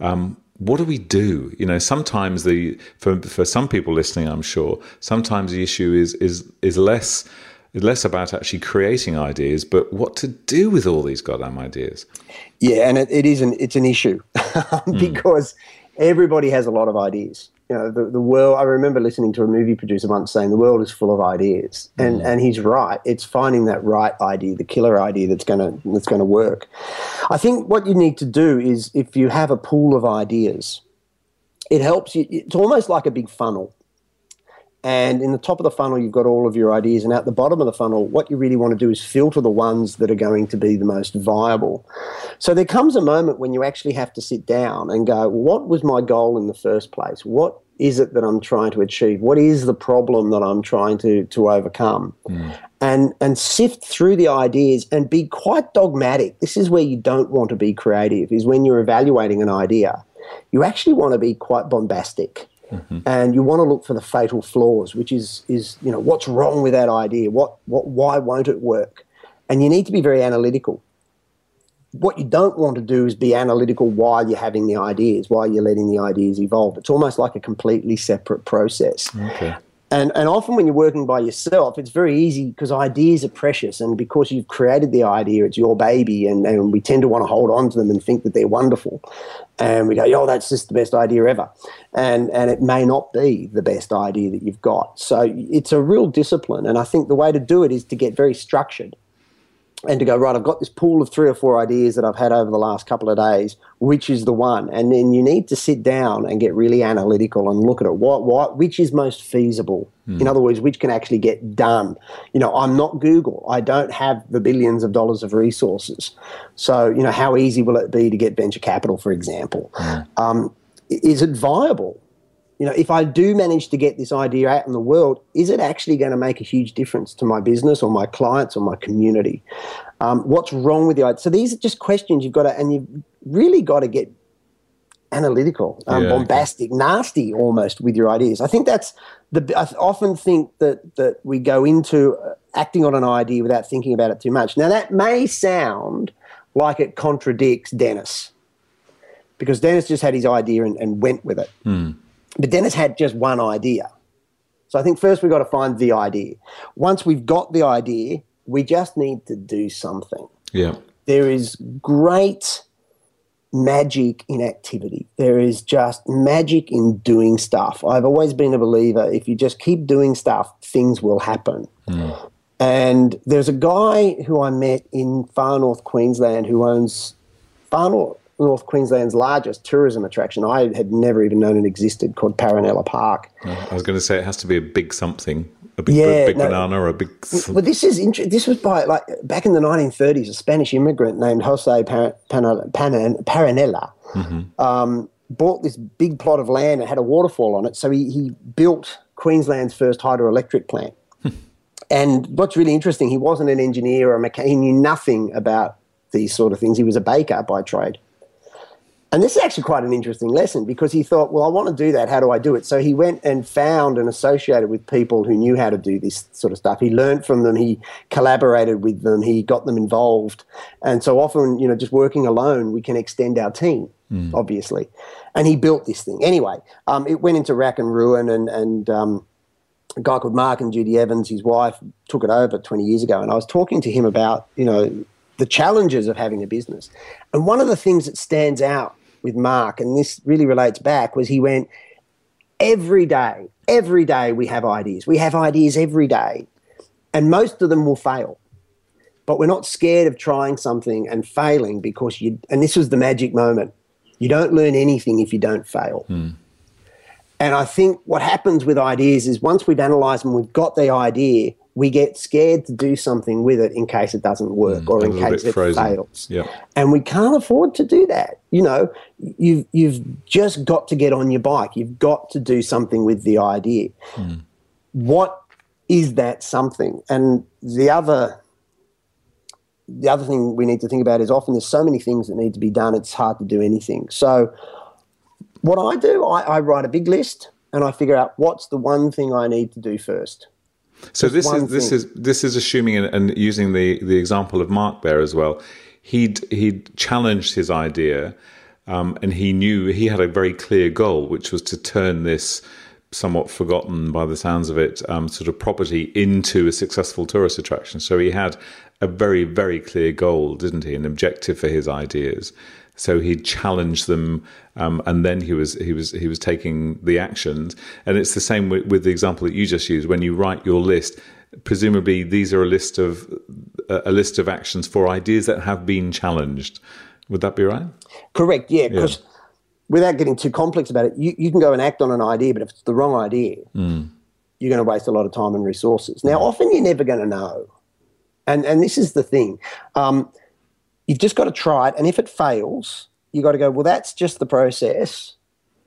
Um, 0.02 0.38
what 0.58 0.78
do 0.78 0.84
we 0.84 0.98
do? 0.98 1.56
You 1.58 1.66
know, 1.66 1.80
sometimes 1.80 2.44
the 2.44 2.78
for 2.98 3.20
for 3.22 3.46
some 3.46 3.68
people 3.68 3.94
listening, 3.94 4.28
I'm 4.28 4.42
sure, 4.42 4.80
sometimes 5.00 5.52
the 5.52 5.64
issue 5.64 5.94
is 5.94 6.14
is 6.16 6.52
is 6.62 6.78
less 6.78 7.28
less 7.74 8.04
about 8.04 8.34
actually 8.34 8.60
creating 8.60 9.18
ideas, 9.18 9.64
but 9.64 9.92
what 9.94 10.16
to 10.18 10.28
do 10.28 10.70
with 10.70 10.86
all 10.86 11.04
these 11.04 11.22
goddamn 11.22 11.58
ideas. 11.58 12.06
Yeah, 12.60 12.90
and 12.90 12.98
it, 12.98 13.10
it 13.10 13.26
is 13.26 13.42
an 13.42 13.56
it's 13.60 13.76
an 13.76 13.86
issue 13.86 14.20
because 15.00 15.54
mm. 15.54 15.56
everybody 15.98 16.50
has 16.50 16.66
a 16.66 16.72
lot 16.72 16.88
of 16.88 16.98
ideas. 16.98 17.50
You 17.72 17.78
know, 17.78 17.90
the, 17.90 18.10
the 18.10 18.20
world. 18.20 18.58
I 18.60 18.64
remember 18.64 19.00
listening 19.00 19.32
to 19.32 19.44
a 19.44 19.48
movie 19.48 19.76
producer 19.76 20.06
once 20.10 20.30
saying 20.30 20.50
the 20.50 20.58
world 20.58 20.82
is 20.82 20.92
full 20.92 21.14
of 21.14 21.22
ideas, 21.22 21.90
and 21.98 22.20
mm. 22.20 22.26
and 22.26 22.42
he's 22.42 22.60
right. 22.60 23.00
It's 23.06 23.24
finding 23.24 23.64
that 23.64 23.82
right 23.82 24.12
idea, 24.20 24.56
the 24.58 24.66
killer 24.66 25.00
idea 25.00 25.30
that's 25.30 25.46
gonna 25.46 25.80
that's 25.86 26.06
gonna 26.06 26.26
work. 26.26 26.68
I 27.30 27.38
think 27.38 27.70
what 27.70 27.88
you 27.88 27.94
need 27.94 28.18
to 28.18 28.26
do 28.26 28.60
is 28.60 28.92
if 28.94 29.16
you 29.16 29.30
have 29.30 29.52
a 29.52 29.56
pool 29.56 29.96
of 29.96 30.04
ideas, 30.04 30.82
it 31.70 31.80
helps 31.80 32.14
you. 32.14 32.28
It's 32.30 32.56
almost 32.56 32.90
like 32.90 33.06
a 33.06 33.12
big 33.12 33.30
funnel 33.30 33.74
and 34.84 35.22
in 35.22 35.32
the 35.32 35.38
top 35.38 35.60
of 35.60 35.64
the 35.64 35.72
funnel, 35.72 36.00
you've 36.00 36.12
got 36.12 36.26
all 36.26 36.48
of 36.48 36.56
your 36.56 36.74
ideas. 36.74 37.04
And 37.04 37.14
at 37.14 37.26
the 37.26 37.32
bottom 37.32 37.62
of 37.62 37.66
the 37.66 37.74
funnel, 37.74 38.08
what 38.08 38.32
you 38.32 38.38
really 38.38 38.56
want 38.56 38.72
to 38.72 38.78
do 38.78 38.90
is 38.90 39.04
filter 39.04 39.40
the 39.40 39.50
ones 39.50 39.98
that 39.98 40.10
are 40.10 40.16
going 40.16 40.48
to 40.48 40.58
be 40.58 40.76
the 40.76 40.86
most 40.86 41.14
viable. 41.14 41.88
So 42.40 42.56
there 42.56 42.66
comes 42.66 42.96
a 42.96 43.02
moment 43.02 43.38
when 43.38 43.54
you 43.54 43.64
actually 43.64 43.94
have 43.94 44.12
to 44.14 44.22
sit 44.22 44.46
down 44.48 44.90
and 44.90 45.06
go, 45.06 45.30
what 45.30 45.68
was 45.68 45.84
my 45.84 46.02
goal 46.02 46.38
in 46.38 46.48
the 46.48 46.54
first 46.56 46.92
place? 46.92 47.24
What 47.24 47.60
is 47.78 48.00
it 48.00 48.14
that 48.16 48.24
I'm 48.24 48.40
trying 48.40 48.72
to 48.72 48.82
achieve? 48.82 49.22
What 49.22 49.38
is 49.38 49.66
the 49.66 49.74
problem 49.74 50.32
that 50.32 50.42
I'm 50.42 50.64
trying 50.64 50.98
to, 51.00 51.26
to 51.26 51.52
overcome? 51.52 52.16
Mm. 52.28 52.58
And, 52.80 53.14
and 53.22 53.38
sift 53.38 53.86
through 53.86 54.16
the 54.16 54.28
ideas 54.28 54.88
and 54.92 55.08
be 55.08 55.28
quite 55.28 55.72
dogmatic. 55.76 56.40
This 56.40 56.58
is 56.58 56.72
where 56.72 56.82
you 56.82 56.98
don't 56.98 57.30
want 57.30 57.50
to 57.50 57.56
be 57.56 57.74
creative, 57.74 58.32
is 58.32 58.46
when 58.46 58.66
you're 58.66 58.80
evaluating 58.80 59.44
an 59.44 59.50
idea. 59.50 60.04
You 60.52 60.64
actually 60.64 60.94
want 60.94 61.14
to 61.14 61.20
be 61.20 61.36
quite 61.36 61.70
bombastic 61.70 62.48
Mm-hmm. 62.72 63.00
And 63.06 63.36
you 63.36 63.44
want 63.44 63.60
to 63.60 63.64
look 63.64 63.86
for 63.86 63.94
the 63.94 64.02
fatal 64.02 64.42
flaws, 64.42 64.96
which 64.96 65.12
is 65.12 65.44
is 65.48 65.78
you 65.82 65.92
know 65.92 66.00
what's 66.00 66.28
wrong 66.28 66.62
with 66.62 66.74
that 66.74 66.90
idea? 66.90 67.30
What 67.30 67.58
what 67.66 67.88
why 67.88 68.18
won't 68.18 68.48
it 68.48 68.62
work? 68.62 69.06
And 69.50 69.62
you 69.62 69.70
need 69.70 69.86
to 69.86 69.92
be 69.92 70.02
very 70.02 70.24
analytical. 70.24 70.82
What 71.92 72.18
you 72.18 72.24
don't 72.24 72.58
want 72.58 72.76
to 72.76 72.82
do 72.82 73.06
is 73.06 73.16
be 73.16 73.36
analytical 73.36 73.90
while 73.90 74.28
you're 74.28 74.40
having 74.40 74.68
the 74.68 74.78
ideas, 74.78 75.30
while 75.30 75.46
you're 75.46 75.64
letting 75.64 75.92
the 75.92 76.00
ideas 76.00 76.40
evolve. 76.40 76.78
It's 76.78 76.90
almost 76.90 77.20
like 77.20 77.36
a 77.36 77.40
completely 77.42 77.98
separate 77.98 78.46
process. 78.46 79.14
Okay. 79.14 79.54
And, 79.92 80.12
and 80.16 80.30
often 80.30 80.56
when 80.56 80.66
you're 80.66 80.74
working 80.74 81.06
by 81.06 81.20
yourself, 81.20 81.78
it's 81.78 81.90
very 81.90 82.18
easy 82.18 82.46
because 82.46 82.72
ideas 82.72 83.26
are 83.26 83.30
precious. 83.30 83.82
And 83.82 83.98
because 83.98 84.32
you've 84.32 84.48
created 84.48 84.94
the 84.94 85.04
idea, 85.04 85.44
it's 85.44 85.58
your 85.58 85.76
baby. 85.76 86.28
And, 86.28 86.48
and 86.48 86.72
we 86.72 86.80
tend 86.80 87.02
to 87.02 87.10
want 87.10 87.24
to 87.24 87.28
hold 87.28 87.52
on 87.52 87.70
to 87.72 87.78
them 87.78 87.90
and 87.90 88.02
think 88.02 88.24
that 88.24 88.34
they're 88.34 88.48
wonderful. 88.48 89.02
And 89.60 89.90
we 89.90 89.96
go, 89.96 90.06
oh, 90.16 90.26
that's 90.26 90.48
just 90.48 90.70
the 90.70 90.74
best 90.74 90.94
idea 90.94 91.26
ever. 91.26 91.50
And, 91.94 92.30
and 92.32 92.50
it 92.50 92.62
may 92.62 92.86
not 92.86 93.12
be 93.12 93.48
the 93.48 93.62
best 93.62 93.92
idea 93.92 94.32
that 94.32 94.44
you've 94.44 94.62
got. 94.62 94.98
So 94.98 95.34
it's 95.36 95.74
a 95.74 95.82
real 95.82 96.08
discipline. 96.08 96.66
And 96.66 96.78
I 96.78 96.86
think 96.86 97.10
the 97.10 97.16
way 97.16 97.34
to 97.34 97.40
do 97.40 97.64
it 97.64 97.72
is 97.74 97.84
to 97.86 97.96
get 97.98 98.16
very 98.16 98.34
structured 98.34 98.96
and 99.88 100.00
to 100.00 100.06
go 100.06 100.16
right 100.16 100.36
i've 100.36 100.44
got 100.44 100.60
this 100.60 100.70
pool 100.70 101.02
of 101.02 101.12
three 101.12 101.28
or 101.28 101.34
four 101.34 101.60
ideas 101.60 101.96
that 101.96 102.06
i've 102.06 102.16
had 102.16 102.32
over 102.32 102.52
the 102.52 102.58
last 102.58 102.86
couple 102.88 103.10
of 103.10 103.18
days. 103.18 103.56
Which 103.80 104.12
is 104.12 104.26
the 104.26 104.34
one? 104.34 104.70
And 104.70 104.92
then 104.92 105.12
you 105.12 105.24
need 105.24 105.48
to 105.48 105.56
sit 105.56 105.82
down 105.82 106.30
and 106.30 106.40
get 106.40 106.54
really 106.54 106.84
analytical 106.84 107.50
and 107.50 107.62
look 107.62 107.82
at 107.82 107.88
it. 107.88 107.96
What 107.96 108.26
what 108.26 108.58
which 108.58 108.80
is 108.80 108.92
most 108.94 109.24
feasible? 109.24 109.92
Mm. 110.08 110.20
in 110.20 110.28
other 110.28 110.40
words 110.40 110.60
which 110.60 110.80
can 110.80 110.90
actually 110.90 111.20
get 111.20 111.56
done? 111.56 111.96
You 112.34 112.40
know 112.40 112.56
i'm 112.56 112.78
not 112.78 113.00
google. 113.00 113.46
I 113.50 113.62
don't 113.62 113.92
have 113.92 114.24
the 114.30 114.40
billions 114.40 114.84
of 114.84 114.92
dollars 114.92 115.24
of 115.24 115.34
resources. 115.34 116.12
So 116.56 116.90
you 116.90 117.04
know 117.04 117.12
how 117.12 117.36
easy 117.36 117.62
will 117.62 117.78
it 117.78 117.92
be 117.92 118.10
to 118.10 118.18
get 118.18 118.38
venture 118.38 118.60
capital 118.60 118.98
for 118.98 119.12
example? 119.12 119.72
Mm. 119.76 120.08
um, 120.18 120.56
is 120.90 121.22
it 121.22 121.32
viable 121.32 122.00
you 122.62 122.68
know, 122.68 122.74
if 122.74 122.92
I 122.92 123.04
do 123.04 123.34
manage 123.34 123.70
to 123.70 123.76
get 123.76 123.98
this 123.98 124.12
idea 124.12 124.48
out 124.48 124.68
in 124.68 124.74
the 124.74 124.80
world, 124.80 125.20
is 125.34 125.50
it 125.50 125.60
actually 125.60 125.98
going 125.98 126.12
to 126.12 126.18
make 126.18 126.40
a 126.40 126.44
huge 126.44 126.74
difference 126.74 127.12
to 127.16 127.26
my 127.26 127.40
business 127.42 127.82
or 127.82 127.90
my 127.90 128.06
clients 128.06 128.56
or 128.56 128.64
my 128.64 128.76
community? 128.76 129.42
Um, 130.00 130.20
what's 130.28 130.54
wrong 130.54 130.86
with 130.86 130.96
the 130.96 131.02
idea? 131.02 131.18
So 131.18 131.32
these 131.32 131.52
are 131.56 131.58
just 131.58 131.80
questions 131.80 132.24
you've 132.24 132.34
got 132.34 132.44
to, 132.44 132.56
and 132.56 132.72
you've 132.72 132.88
really 133.26 133.64
got 133.64 133.80
to 133.80 133.88
get 133.88 134.12
analytical, 135.12 135.82
um, 135.88 136.04
yeah, 136.04 136.10
bombastic, 136.10 136.70
okay. 136.70 136.78
nasty 136.78 137.34
almost 137.34 137.82
with 137.82 137.96
your 137.96 138.08
ideas. 138.10 138.42
I 138.42 138.46
think 138.46 138.68
that's 138.68 138.94
the. 139.32 139.42
I 139.58 139.64
often 139.80 140.16
think 140.16 140.52
that 140.60 140.96
that 140.98 141.16
we 141.24 141.40
go 141.40 141.66
into 141.66 142.16
uh, 142.18 142.36
acting 142.54 142.86
on 142.86 142.94
an 142.94 143.04
idea 143.04 143.42
without 143.42 143.68
thinking 143.68 143.92
about 143.92 144.12
it 144.12 144.22
too 144.22 144.30
much. 144.30 144.56
Now 144.56 144.70
that 144.70 144.92
may 144.92 145.26
sound 145.26 146.12
like 146.54 146.80
it 146.80 146.96
contradicts 146.96 147.72
Dennis, 147.72 148.34
because 149.40 149.60
Dennis 149.60 149.88
just 149.88 150.04
had 150.04 150.14
his 150.14 150.28
idea 150.28 150.64
and, 150.64 150.78
and 150.78 151.02
went 151.02 151.26
with 151.26 151.40
it. 151.40 151.50
Mm. 151.66 151.96
But 152.38 152.50
Dennis 152.50 152.74
had 152.74 152.98
just 152.98 153.16
one 153.16 153.40
idea. 153.40 153.92
So 154.70 154.80
I 154.80 154.84
think 154.84 155.00
first 155.00 155.22
we've 155.22 155.32
got 155.32 155.40
to 155.40 155.46
find 155.46 155.78
the 155.78 155.92
idea. 155.92 156.36
Once 156.76 157.06
we've 157.06 157.26
got 157.26 157.52
the 157.52 157.64
idea, 157.64 158.20
we 158.46 158.64
just 158.64 158.96
need 158.96 159.26
to 159.26 159.36
do 159.36 159.70
something. 159.70 160.28
Yeah. 160.54 160.76
There 161.06 161.30
is 161.30 161.58
great 161.82 162.64
magic 163.54 164.24
in 164.30 164.42
activity. 164.42 165.08
There 165.18 165.40
is 165.40 165.62
just 165.62 166.08
magic 166.08 166.72
in 166.72 166.98
doing 167.00 167.38
stuff. 167.38 167.84
I've 167.84 168.06
always 168.06 168.34
been 168.34 168.54
a 168.54 168.58
believer 168.58 169.12
if 169.12 169.28
you 169.28 169.36
just 169.36 169.60
keep 169.60 169.86
doing 169.86 170.16
stuff, 170.16 170.54
things 170.62 171.02
will 171.02 171.20
happen. 171.20 171.68
Mm. 171.88 172.32
And 172.60 173.20
there's 173.26 173.50
a 173.50 173.54
guy 173.54 174.16
who 174.26 174.42
I 174.42 174.52
met 174.52 174.86
in 174.92 175.26
far 175.36 175.60
north 175.60 175.84
Queensland 175.84 176.46
who 176.46 176.66
owns 176.66 177.16
far 177.70 177.90
north, 177.90 178.18
North 178.42 178.66
Queensland's 178.66 179.16
largest 179.16 179.64
tourism 179.64 180.06
attraction. 180.06 180.44
I 180.44 180.74
had 180.76 180.92
never 180.92 181.24
even 181.24 181.40
known 181.40 181.58
it 181.58 181.66
existed, 181.66 182.16
called 182.16 182.38
Paronella 182.38 182.86
Park. 182.86 183.30
I 183.44 183.74
was 183.74 183.84
going 183.84 183.98
to 183.98 184.02
say 184.02 184.18
it 184.18 184.24
has 184.24 184.38
to 184.38 184.48
be 184.48 184.58
a 184.58 184.62
big 184.62 184.94
something, 184.94 185.50
a 185.78 185.84
big, 185.84 185.96
yeah, 185.96 186.26
big 186.26 186.38
no, 186.38 186.46
banana 186.46 186.80
or 186.80 186.88
a 186.88 186.94
big. 186.94 187.10
Well, 187.50 187.64
this 187.64 187.84
is 187.84 188.00
int- 188.00 188.30
this 188.30 188.48
was 188.48 188.58
by 188.58 188.84
like 188.86 189.04
back 189.24 189.46
in 189.46 189.54
the 189.54 189.60
1930s. 189.60 190.30
A 190.30 190.34
Spanish 190.34 190.74
immigrant 190.74 191.20
named 191.20 191.44
Jose 191.44 191.84
Par- 191.84 192.16
Pan- 192.30 192.72
Pan- 192.74 193.16
Paronella 193.24 193.92
mm-hmm. 194.14 194.62
um, 194.62 195.10
bought 195.30 195.64
this 195.64 195.78
big 195.78 196.20
plot 196.20 196.40
of 196.40 196.50
land 196.50 196.82
and 196.82 196.90
had 196.90 196.98
a 196.98 197.04
waterfall 197.04 197.56
on 197.56 197.66
it. 197.66 197.76
So 197.76 197.90
he, 197.90 198.12
he 198.12 198.32
built 198.56 199.00
Queensland's 199.16 199.74
first 199.74 200.00
hydroelectric 200.00 200.68
plant. 200.68 200.94
and 201.92 202.28
what's 202.38 202.58
really 202.58 202.74
interesting, 202.74 203.10
he 203.10 203.18
wasn't 203.18 203.50
an 203.50 203.60
engineer 203.60 204.10
or 204.10 204.16
a 204.16 204.20
mechanic. 204.20 204.50
He 204.50 204.56
knew 204.56 204.74
nothing 204.74 205.34
about 205.34 205.78
these 206.12 206.34
sort 206.34 206.54
of 206.54 206.60
things. 206.60 206.78
He 206.78 206.84
was 206.84 206.96
a 206.96 207.02
baker 207.02 207.44
by 207.44 207.62
trade. 207.62 207.98
And 209.14 209.22
this 209.22 209.36
is 209.36 209.44
actually 209.44 209.64
quite 209.64 209.84
an 209.84 209.92
interesting 209.92 210.30
lesson 210.30 210.64
because 210.64 210.94
he 210.94 211.04
thought, 211.04 211.34
well, 211.34 211.44
I 211.44 211.50
want 211.50 211.68
to 211.68 211.74
do 211.74 211.92
that. 211.92 212.08
How 212.08 212.22
do 212.22 212.32
I 212.32 212.40
do 212.40 212.56
it? 212.56 212.66
So 212.66 212.80
he 212.80 212.94
went 212.94 213.20
and 213.26 213.46
found 213.46 213.98
and 213.98 214.08
associated 214.08 214.70
with 214.70 214.88
people 214.88 215.26
who 215.26 215.34
knew 215.34 215.58
how 215.58 215.70
to 215.70 215.78
do 215.78 216.00
this 216.00 216.30
sort 216.32 216.54
of 216.54 216.58
stuff. 216.58 216.80
He 216.80 216.90
learned 216.90 217.26
from 217.26 217.44
them. 217.44 217.58
He 217.58 217.78
collaborated 218.10 218.84
with 218.84 219.02
them. 219.02 219.22
He 219.22 219.44
got 219.44 219.66
them 219.66 219.76
involved. 219.76 220.46
And 220.82 221.04
so 221.04 221.20
often, 221.20 221.60
you 221.60 221.68
know, 221.68 221.76
just 221.76 221.92
working 221.92 222.26
alone, 222.26 222.72
we 222.72 222.82
can 222.82 222.96
extend 222.96 223.38
our 223.38 223.52
team, 223.52 223.90
mm. 224.10 224.34
obviously. 224.34 224.88
And 225.36 225.46
he 225.46 225.58
built 225.58 225.86
this 225.86 226.04
thing. 226.04 226.24
Anyway, 226.24 226.56
um, 226.88 227.06
it 227.06 227.20
went 227.20 227.36
into 227.36 227.54
rack 227.54 227.80
and 227.80 227.94
ruin 227.94 228.30
and, 228.30 228.48
and 228.48 228.90
um, 228.90 229.26
a 229.98 230.02
guy 230.02 230.20
called 230.20 230.36
Mark 230.36 230.62
and 230.62 230.72
Judy 230.72 230.98
Evans, 230.98 231.28
his 231.28 231.44
wife, 231.44 231.76
took 232.08 232.24
it 232.24 232.30
over 232.30 232.58
20 232.58 232.86
years 232.86 233.04
ago. 233.04 233.22
And 233.22 233.30
I 233.30 233.36
was 233.36 233.46
talking 233.46 233.82
to 233.82 233.92
him 233.92 234.06
about, 234.06 234.48
you 234.56 234.64
know, 234.64 235.06
the 235.38 235.46
challenges 235.46 236.08
of 236.08 236.16
having 236.16 236.42
a 236.44 236.48
business. 236.48 236.90
And 237.34 237.46
one 237.46 237.60
of 237.60 237.68
the 237.68 237.76
things 237.76 238.06
that 238.06 238.16
stands 238.16 238.62
out 238.62 238.96
with 239.24 239.36
Mark, 239.36 239.80
and 239.80 239.98
this 239.98 240.22
really 240.26 240.46
relates 240.46 240.80
back, 240.80 241.16
was 241.16 241.28
he 241.28 241.40
went, 241.40 241.68
every 242.60 243.06
day, 243.06 243.48
every 243.68 244.06
day 244.06 244.32
we 244.34 244.48
have 244.48 244.66
ideas. 244.66 245.08
We 245.08 245.18
have 245.18 245.36
ideas 245.36 245.78
every 245.78 246.08
day, 246.08 246.48
and 247.14 247.30
most 247.30 247.62
of 247.62 247.70
them 247.70 247.86
will 247.86 247.96
fail. 247.96 248.38
But 249.26 249.40
we're 249.40 249.48
not 249.48 249.66
scared 249.66 250.08
of 250.08 250.18
trying 250.18 250.58
something 250.58 251.08
and 251.08 251.28
failing 251.28 251.80
because 251.80 252.22
you, 252.22 252.40
and 252.50 252.62
this 252.62 252.76
was 252.76 252.90
the 252.90 252.98
magic 252.98 253.34
moment, 253.34 253.74
you 254.20 254.28
don't 254.28 254.54
learn 254.54 254.76
anything 254.76 255.20
if 255.20 255.32
you 255.32 255.40
don't 255.40 255.68
fail. 255.68 256.06
Mm. 256.10 256.36
And 257.40 257.56
I 257.56 257.66
think 257.66 258.00
what 258.06 258.22
happens 258.22 258.66
with 258.66 258.78
ideas 258.78 259.28
is 259.28 259.42
once 259.42 259.66
we've 259.66 259.80
analysed 259.80 260.24
them, 260.24 260.34
we've 260.34 260.54
got 260.54 260.76
the 260.76 260.92
idea, 260.92 261.54
we 261.76 261.90
get 261.90 262.18
scared 262.18 262.66
to 262.66 262.74
do 262.74 262.96
something 262.96 263.44
with 263.44 263.60
it 263.60 263.72
in 263.74 263.88
case 263.88 264.14
it 264.14 264.22
doesn't 264.22 264.56
work 264.56 264.84
mm, 264.84 264.90
or 264.90 265.06
in 265.06 265.18
case 265.18 265.44
it 265.44 265.54
frozen. 265.54 265.84
fails. 265.84 266.28
Yep. 266.30 266.48
And 266.76 266.92
we 266.92 267.00
can't 267.00 267.36
afford 267.36 267.76
to 267.76 267.86
do 267.86 268.06
that. 268.08 268.40
You 268.52 268.62
know, 268.62 268.92
you've 269.38 269.66
you've 269.72 270.26
just 270.26 270.66
got 270.66 270.88
to 270.90 270.96
get 270.96 271.14
on 271.14 271.32
your 271.32 271.40
bike. 271.40 271.76
You've 271.76 271.98
got 271.98 272.30
to 272.32 272.40
do 272.40 272.62
something 272.62 273.06
with 273.06 273.24
the 273.24 273.38
idea. 273.38 273.90
Mm. 274.16 274.42
What 274.92 275.42
is 275.88 276.16
that 276.16 276.44
something? 276.44 277.02
And 277.10 277.46
the 277.62 277.90
other 277.90 278.42
the 279.88 280.10
other 280.10 280.26
thing 280.26 280.56
we 280.56 280.66
need 280.66 280.82
to 280.82 280.88
think 280.88 281.02
about 281.02 281.22
is 281.22 281.32
often 281.32 281.54
there's 281.54 281.66
so 281.66 281.84
many 281.84 282.00
things 282.00 282.28
that 282.28 282.36
need 282.36 282.54
to 282.54 282.60
be 282.60 282.70
done, 282.70 282.96
it's 282.96 283.14
hard 283.14 283.38
to 283.40 283.46
do 283.46 283.62
anything. 283.62 284.08
So 284.10 284.54
what 285.62 285.78
I 285.78 285.98
do, 286.00 286.26
I, 286.26 286.42
I 286.42 286.60
write 286.60 286.86
a 286.86 286.90
big 286.90 287.08
list 287.08 287.50
and 287.74 287.84
I 287.84 287.92
figure 287.92 288.16
out 288.16 288.34
what's 288.38 288.68
the 288.68 288.78
one 288.78 289.12
thing 289.12 289.34
I 289.34 289.48
need 289.48 289.72
to 289.74 289.80
do 289.80 289.98
first. 289.98 290.48
So 291.14 291.28
Just 291.28 291.34
this 291.34 291.52
is 291.52 291.70
this 291.70 291.92
is 291.92 292.14
this 292.14 292.44
is 292.44 292.56
assuming 292.56 292.98
and, 292.98 293.14
and, 293.14 293.38
using 293.38 293.74
the 293.74 294.04
the 294.04 294.18
example 294.18 294.62
of 294.62 294.70
Mark 294.70 295.02
there 295.02 295.20
as 295.20 295.36
well. 295.36 295.62
He'd 296.02 296.40
he'd 296.52 296.96
challenged 296.98 297.56
his 297.56 297.70
idea, 297.70 298.36
um, 298.88 299.18
and 299.22 299.34
he 299.34 299.54
knew 299.54 299.88
he 299.88 300.08
had 300.08 300.20
a 300.20 300.28
very 300.28 300.54
clear 300.54 300.90
goal, 300.90 301.28
which 301.28 301.52
was 301.52 301.62
to 301.64 301.78
turn 301.78 302.24
this 302.24 302.62
somewhat 303.12 303.50
forgotten 303.50 304.12
by 304.12 304.26
the 304.26 304.38
sounds 304.38 304.70
of 304.70 304.78
it 304.78 305.08
um, 305.10 305.28
sort 305.28 305.48
of 305.48 305.60
property 305.60 306.04
into 306.16 306.68
a 306.68 306.72
successful 306.72 307.26
tourist 307.26 307.60
attraction. 307.60 308.00
So 308.00 308.18
he 308.18 308.32
had 308.32 308.56
a 309.02 309.08
very 309.08 309.44
very 309.44 309.80
clear 309.80 310.12
goal, 310.12 310.56
didn't 310.56 310.84
he? 310.84 310.96
An 310.96 311.06
objective 311.06 311.60
for 311.60 311.68
his 311.68 311.88
ideas. 311.88 312.54
So 312.96 313.20
he 313.20 313.36
challenged 313.36 314.08
them, 314.08 314.46
um, 314.76 315.02
and 315.06 315.26
then 315.26 315.42
he 315.42 315.54
was 315.54 315.74
he 315.76 315.94
was 315.94 316.12
he 316.12 316.28
was 316.28 316.38
taking 316.38 317.00
the 317.04 317.18
actions. 317.18 317.76
And 318.06 318.18
it's 318.18 318.34
the 318.34 318.42
same 318.42 318.70
with, 318.70 318.86
with, 318.88 319.04
the 319.04 319.10
example 319.10 319.48
that 319.48 319.56
you 319.56 319.66
just 319.66 319.90
used. 319.90 320.08
When 320.08 320.22
you 320.22 320.36
write 320.36 320.66
your 320.66 320.82
list, 320.82 321.20
presumably 321.64 322.24
these 322.24 322.54
are 322.54 322.62
a 322.62 322.68
list 322.68 323.00
of 323.00 323.28
a 323.90 324.12
list 324.12 324.38
of 324.40 324.48
actions 324.48 324.88
for 324.88 325.08
ideas 325.08 325.46
that 325.46 325.62
have 325.62 325.86
been 325.86 326.12
challenged. 326.12 326.80
Would 327.30 327.42
that 327.42 327.56
be 327.56 327.64
right? 327.64 327.88
Correct. 328.34 328.70
Yeah, 328.72 328.90
because. 328.90 329.20
Yeah. 329.20 329.28
Without 329.90 330.16
getting 330.16 330.38
too 330.38 330.50
complex 330.50 330.90
about 330.90 331.08
it, 331.08 331.14
you, 331.18 331.36
you 331.38 331.52
can 331.52 331.60
go 331.60 331.74
and 331.74 331.82
act 331.82 332.02
on 332.02 332.12
an 332.12 332.22
idea, 332.22 332.54
but 332.54 332.62
if 332.62 332.70
it's 332.70 332.84
the 332.84 332.96
wrong 332.96 333.14
idea, 333.14 333.58
mm. 333.76 334.10
you're 334.62 334.70
going 334.70 334.78
to 334.78 334.90
waste 334.90 335.06
a 335.06 335.12
lot 335.12 335.26
of 335.26 335.34
time 335.34 335.54
and 335.54 335.66
resources. 335.66 336.24
Now, 336.24 336.40
often 336.40 336.72
you're 336.72 336.82
never 336.82 337.04
going 337.04 337.20
to 337.20 337.26
know. 337.26 337.68
And, 338.48 338.66
and 338.66 338.82
this 338.82 338.98
is 338.98 339.12
the 339.12 339.22
thing. 339.22 339.60
Um, 339.96 340.32
You've 341.08 341.20
just 341.20 341.36
got 341.36 341.46
to 341.46 341.52
try 341.52 341.90
it. 341.90 341.96
And 341.98 342.08
if 342.08 342.20
it 342.20 342.30
fails, 342.30 343.08
you've 343.32 343.44
got 343.44 343.54
to 343.54 343.58
go, 343.58 343.70
well, 343.72 343.84
that's 343.84 344.14
just 344.14 344.40
the 344.40 344.46
process 344.46 345.36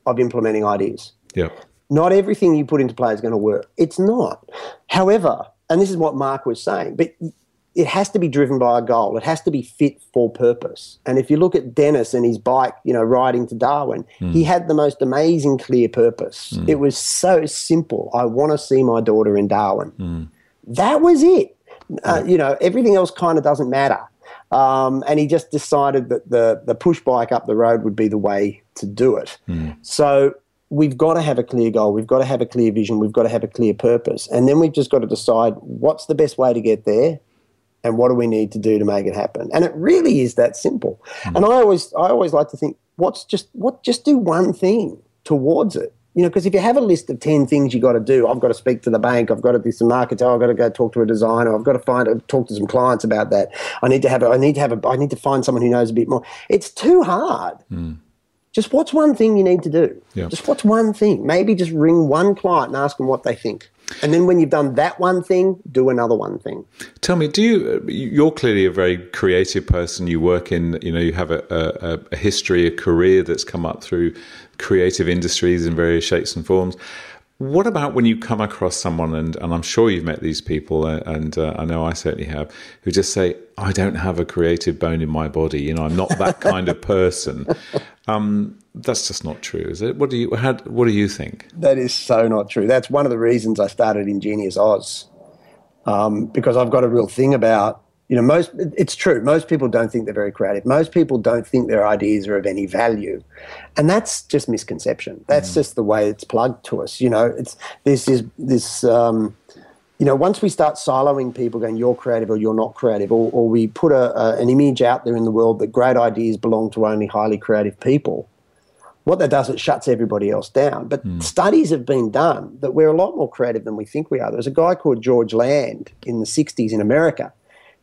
of 0.07 0.18
implementing 0.18 0.64
ideas. 0.64 1.12
Yeah. 1.35 1.48
Not 1.90 2.12
everything 2.12 2.55
you 2.55 2.64
put 2.64 2.81
into 2.81 2.94
play 2.94 3.12
is 3.14 3.20
going 3.20 3.33
to 3.33 3.38
work. 3.38 3.70
It's 3.77 3.98
not. 3.98 4.48
However, 4.88 5.46
and 5.70 5.81
this 5.81 5.90
is 5.90 5.96
what 5.96 6.14
Mark 6.14 6.46
was 6.46 6.62
saying, 6.62 6.96
but 6.96 7.14
it 7.74 7.87
has 7.87 8.09
to 8.11 8.18
be 8.18 8.29
driven 8.29 8.59
by 8.59 8.79
a 8.79 8.83
goal. 8.83 9.16
It 9.16 9.24
has 9.24 9.40
to 9.42 9.50
be 9.50 9.62
fit 9.62 10.00
for 10.12 10.31
purpose. 10.31 10.98
And 11.07 11.18
if 11.18 11.31
you 11.31 11.37
look 11.37 11.55
at 11.55 11.74
Dennis 11.74 12.14
and 12.14 12.24
his 12.24 12.38
bike, 12.38 12.74
you 12.85 12.92
know, 12.92 13.03
riding 13.03 13.46
to 13.48 13.55
Darwin, 13.55 14.05
mm. 14.20 14.33
he 14.33 14.44
had 14.44 14.68
the 14.68 14.74
most 14.74 15.03
amazing 15.03 15.59
clear 15.59 15.88
purpose. 15.88 16.53
Mm. 16.53 16.68
It 16.68 16.74
was 16.77 16.96
so 16.96 17.46
simple. 17.46 18.11
I 18.14 18.27
want 18.27 18.53
to 18.53 18.59
see 18.59 18.83
my 18.83 19.00
daughter 19.00 19.37
in 19.37 19.48
Darwin. 19.48 19.90
Mm. 19.92 20.29
That 20.68 21.00
was 21.00 21.22
it. 21.22 21.57
Uh, 22.05 22.22
you 22.24 22.38
know, 22.38 22.57
everything 22.61 22.94
else 22.94 23.11
kind 23.11 23.38
of 23.38 23.44
doesn't 23.44 23.68
matter. 23.68 23.98
Um, 24.55 25.03
and 25.09 25.19
he 25.19 25.27
just 25.27 25.51
decided 25.51 26.11
that 26.11 26.31
the, 26.31 26.62
the 26.64 26.77
push 26.77 27.01
bike 27.01 27.33
up 27.33 27.47
the 27.47 27.57
road 27.57 27.83
would 27.83 27.97
be 27.97 28.07
the 28.07 28.19
way 28.19 28.62
to 28.77 28.87
do 28.87 29.17
it. 29.17 29.37
Mm. 29.49 29.77
So 29.83 30.35
we've 30.71 30.97
got 30.97 31.14
to 31.14 31.23
have 31.23 31.40
a 31.40 31.43
clear 31.43 31.73
goal. 31.73 31.93
We've 31.93 32.07
got 32.07 32.19
to 32.19 32.25
have 32.25 32.40
a 32.40 32.47
clear 32.47 32.71
vision. 32.71 33.01
We've 33.01 33.12
got 33.12 33.25
to 33.25 33.29
have 33.29 33.43
a 33.43 33.49
clear 33.49 33.75
purpose. 33.75 34.29
And 34.29 34.49
then 34.49 34.61
we've 34.61 34.73
just 34.73 34.93
got 34.93 35.01
to 35.01 35.09
decide 35.09 35.55
what's 35.59 36.07
the 36.07 36.14
best 36.14 36.38
way 36.38 36.53
to 36.53 36.61
get 36.61 36.85
there 36.85 37.19
and 37.83 37.99
what 37.99 38.11
do 38.11 38.14
we 38.14 38.29
need 38.29 38.53
to 38.53 38.61
do 38.61 38.79
to 38.79 38.85
make 38.85 39.07
it 39.07 39.14
happen. 39.17 39.51
And 39.53 39.64
it 39.64 39.73
really 39.75 40.21
is 40.21 40.37
that 40.37 40.57
simple. 40.57 41.03
Mm. 41.23 41.37
And 41.37 41.45
I 41.45 41.49
always, 41.49 41.93
I 41.95 42.09
always 42.09 42.33
like 42.33 42.49
to 42.51 42.57
think, 42.57 42.77
what's 42.95 43.25
just, 43.25 43.49
what, 43.55 43.83
just 43.83 44.05
do 44.05 44.17
one 44.17 44.53
thing 44.53 45.03
towards 45.25 45.75
it. 45.75 45.93
You 46.14 46.22
know, 46.22 46.29
because 46.29 46.46
if 46.46 46.55
you 46.55 46.61
have 46.61 46.77
a 46.77 46.81
list 46.81 47.11
of 47.11 47.18
10 47.18 47.46
things 47.46 47.74
you 47.74 47.81
got 47.81 47.94
to 47.94 48.00
do, 48.00 48.29
I've 48.29 48.38
got 48.38 48.48
to 48.48 48.55
speak 48.55 48.83
to 48.83 48.90
the 48.90 49.00
bank, 49.00 49.31
I've 49.31 49.42
got 49.42 49.53
to 49.53 49.59
do 49.59 49.72
some 49.72 49.88
marketing, 49.88 50.27
I've 50.27 50.38
got 50.38 50.46
to 50.46 50.55
go 50.55 50.70
talk 50.70 50.92
to 50.92 51.03
a 51.03 51.07
designer, 51.07 51.55
I've 51.55 51.64
got 51.64 51.72
to 51.72 51.81
find 51.81 52.29
talk 52.29 52.46
to 52.48 52.55
some 52.55 52.68
clients 52.68 53.03
about 53.03 53.31
that. 53.31 53.50
I 53.83 53.88
need 53.88 54.03
to 54.03 54.09
have 54.09 54.22
a, 54.22 54.29
I 54.29 54.37
need 54.37 54.55
to 54.55 54.61
have 54.61 54.72
a, 54.72 54.88
I 54.88 54.96
need 54.96 55.11
to 55.11 55.16
find 55.16 55.44
someone 55.44 55.62
who 55.62 55.70
knows 55.70 55.90
a 55.90 55.92
bit 55.92 56.09
more. 56.09 56.22
It's 56.48 56.70
too 56.70 57.03
hard. 57.03 57.59
Mm. 57.70 57.98
Just 58.53 58.72
what's 58.72 58.92
one 58.92 59.16
thing 59.16 59.37
you 59.37 59.42
need 59.42 59.64
to 59.64 59.70
do? 59.70 60.00
Yeah. 60.14 60.29
Just 60.29 60.46
what's 60.46 60.62
one 60.62 60.92
thing? 60.92 61.27
Maybe 61.27 61.57
just 61.57 61.72
ring 61.72 62.07
one 62.07 62.37
client 62.37 62.68
and 62.68 62.77
ask 62.77 62.96
them 62.96 63.09
what 63.09 63.24
they 63.24 63.35
think. 63.35 63.68
And 64.03 64.12
then 64.12 64.27
when 64.27 64.38
you've 64.38 64.51
done 64.51 64.75
that 64.75 64.99
one 64.99 65.23
thing, 65.23 65.61
do 65.70 65.90
another 65.90 66.14
one 66.14 66.38
thing. 66.38 66.64
Tell 67.01 67.16
me, 67.16 67.29
do 67.29 67.42
you? 67.42 67.85
You're 67.87 68.33
clearly 68.33 68.64
a 68.64 68.70
very 68.70 68.99
creative 68.99 69.66
person. 69.66 70.07
You 70.07 70.20
work 70.20 70.51
in, 70.53 70.79
you 70.83 70.92
know, 70.92 71.01
you 71.01 71.12
have 71.12 71.31
a, 71.31 71.44
a, 71.51 71.99
a 72.12 72.16
history, 72.16 72.66
a 72.66 72.70
career 72.70 73.23
that's 73.23 73.44
come 73.44 73.66
up 73.66 73.83
through 73.83 74.14
creative 74.59 75.09
industries 75.09 75.66
in 75.66 75.75
various 75.75 76.05
shapes 76.05 76.35
and 76.35 76.47
forms. 76.47 76.77
What 77.38 77.66
about 77.66 77.94
when 77.94 78.05
you 78.05 78.16
come 78.16 78.40
across 78.40 78.77
someone, 78.77 79.14
and, 79.14 79.35
and 79.37 79.53
I'm 79.53 79.62
sure 79.62 79.90
you've 79.90 80.05
met 80.05 80.20
these 80.20 80.40
people, 80.40 80.87
uh, 80.87 81.01
and 81.05 81.37
uh, 81.37 81.55
I 81.59 81.64
know 81.64 81.85
I 81.85 81.92
certainly 81.92 82.27
have, 82.27 82.51
who 82.83 82.92
just 82.92 83.12
say, 83.12 83.35
I 83.59 83.73
don't 83.73 83.97
have 83.97 84.20
a 84.20 84.25
creative 84.25 84.79
bone 84.79 85.03
in 85.03 85.09
my 85.09 85.27
body. 85.27 85.61
You 85.61 85.75
know, 85.75 85.85
I'm 85.85 85.97
not 85.97 86.11
that 86.18 86.40
kind 86.40 86.68
of 86.68 86.81
person. 86.81 87.47
Um, 88.07 88.59
that's 88.75 89.09
just 89.09 89.25
not 89.25 89.40
true, 89.40 89.64
is 89.64 89.81
it? 89.81 89.97
What 89.97 90.11
do 90.11 90.17
you 90.17 90.35
how, 90.35 90.55
What 90.64 90.87
do 90.87 90.93
you 90.93 91.09
think? 91.09 91.49
That 91.55 91.79
is 91.79 91.95
so 91.95 92.29
not 92.29 92.51
true. 92.51 92.67
That's 92.67 92.90
one 92.90 93.07
of 93.07 93.11
the 93.11 93.19
reasons 93.19 93.59
I 93.59 93.67
started 93.67 94.09
Ingenious 94.09 94.57
Oz, 94.57 95.07
um, 95.87 96.27
because 96.27 96.57
I've 96.57 96.71
got 96.71 96.85
a 96.85 96.88
real 96.88 97.07
thing 97.07 97.33
about 97.33 97.83
you 98.09 98.17
know 98.17 98.23
most. 98.23 98.51
It's 98.77 98.95
true. 98.95 99.23
Most 99.23 99.49
people 99.49 99.69
don't 99.69 99.90
think 99.90 100.05
they're 100.05 100.14
very 100.14 100.33
creative. 100.33 100.67
Most 100.67 100.93
people 100.93 101.17
don't 101.17 101.47
think 101.47 101.69
their 101.69 101.87
ideas 101.87 102.29
are 102.29 102.37
of 102.37 102.45
any 102.45 102.67
value, 102.67 103.23
and 103.77 103.88
that's 103.88 104.23
just 104.23 104.49
misconception. 104.49 105.25
That's 105.27 105.51
mm. 105.51 105.55
just 105.55 105.75
the 105.75 105.83
way 105.83 106.11
it's 106.11 106.25
plugged 106.25 106.64
to 106.67 106.83
us. 106.83 107.01
You 107.01 107.09
know, 107.09 107.27
it's 107.27 107.57
this 107.85 108.07
is 108.07 108.25
this. 108.38 108.85
Um, 108.85 109.37
you 109.99 110.07
know, 110.07 110.15
once 110.17 110.43
we 110.43 110.49
start 110.49 110.75
siloing 110.75 111.35
people, 111.35 111.61
going 111.61 111.77
you're 111.77 111.95
creative 111.95 112.31
or 112.31 112.37
you're 112.37 112.55
not 112.55 112.75
creative, 112.75 113.13
or, 113.13 113.31
or 113.33 113.49
we 113.49 113.69
put 113.69 113.93
a, 113.93 114.17
a, 114.19 114.41
an 114.41 114.51
image 114.51 114.83
out 114.83 115.05
there 115.05 115.17
in 115.17 115.25
the 115.25 115.31
world 115.31 115.61
that 115.61 115.69
great 115.69 115.97
ideas 115.97 116.37
belong 116.37 116.71
to 116.71 116.87
only 116.87 117.07
highly 117.07 117.39
creative 117.39 117.79
people, 117.79 118.29
what 119.05 119.19
that 119.19 119.31
does, 119.31 119.49
it 119.49 119.61
shuts 119.61 119.87
everybody 119.87 120.31
else 120.31 120.49
down. 120.49 120.89
But 120.89 121.07
mm. 121.07 121.23
studies 121.23 121.71
have 121.71 121.87
been 121.87 122.11
done 122.11 122.57
that 122.61 122.73
we're 122.73 122.89
a 122.89 122.97
lot 122.97 123.17
more 123.17 123.31
creative 123.31 123.65
than 123.65 123.77
we 123.77 123.85
think 123.85 124.11
we 124.11 124.19
are. 124.19 124.31
There 124.31 124.39
was 124.39 124.47
a 124.47 124.51
guy 124.51 124.75
called 124.75 125.03
George 125.03 125.33
Land 125.33 125.93
in 126.07 126.21
the 126.21 126.27
60s 126.27 126.73
in 126.73 126.81
America. 126.81 127.33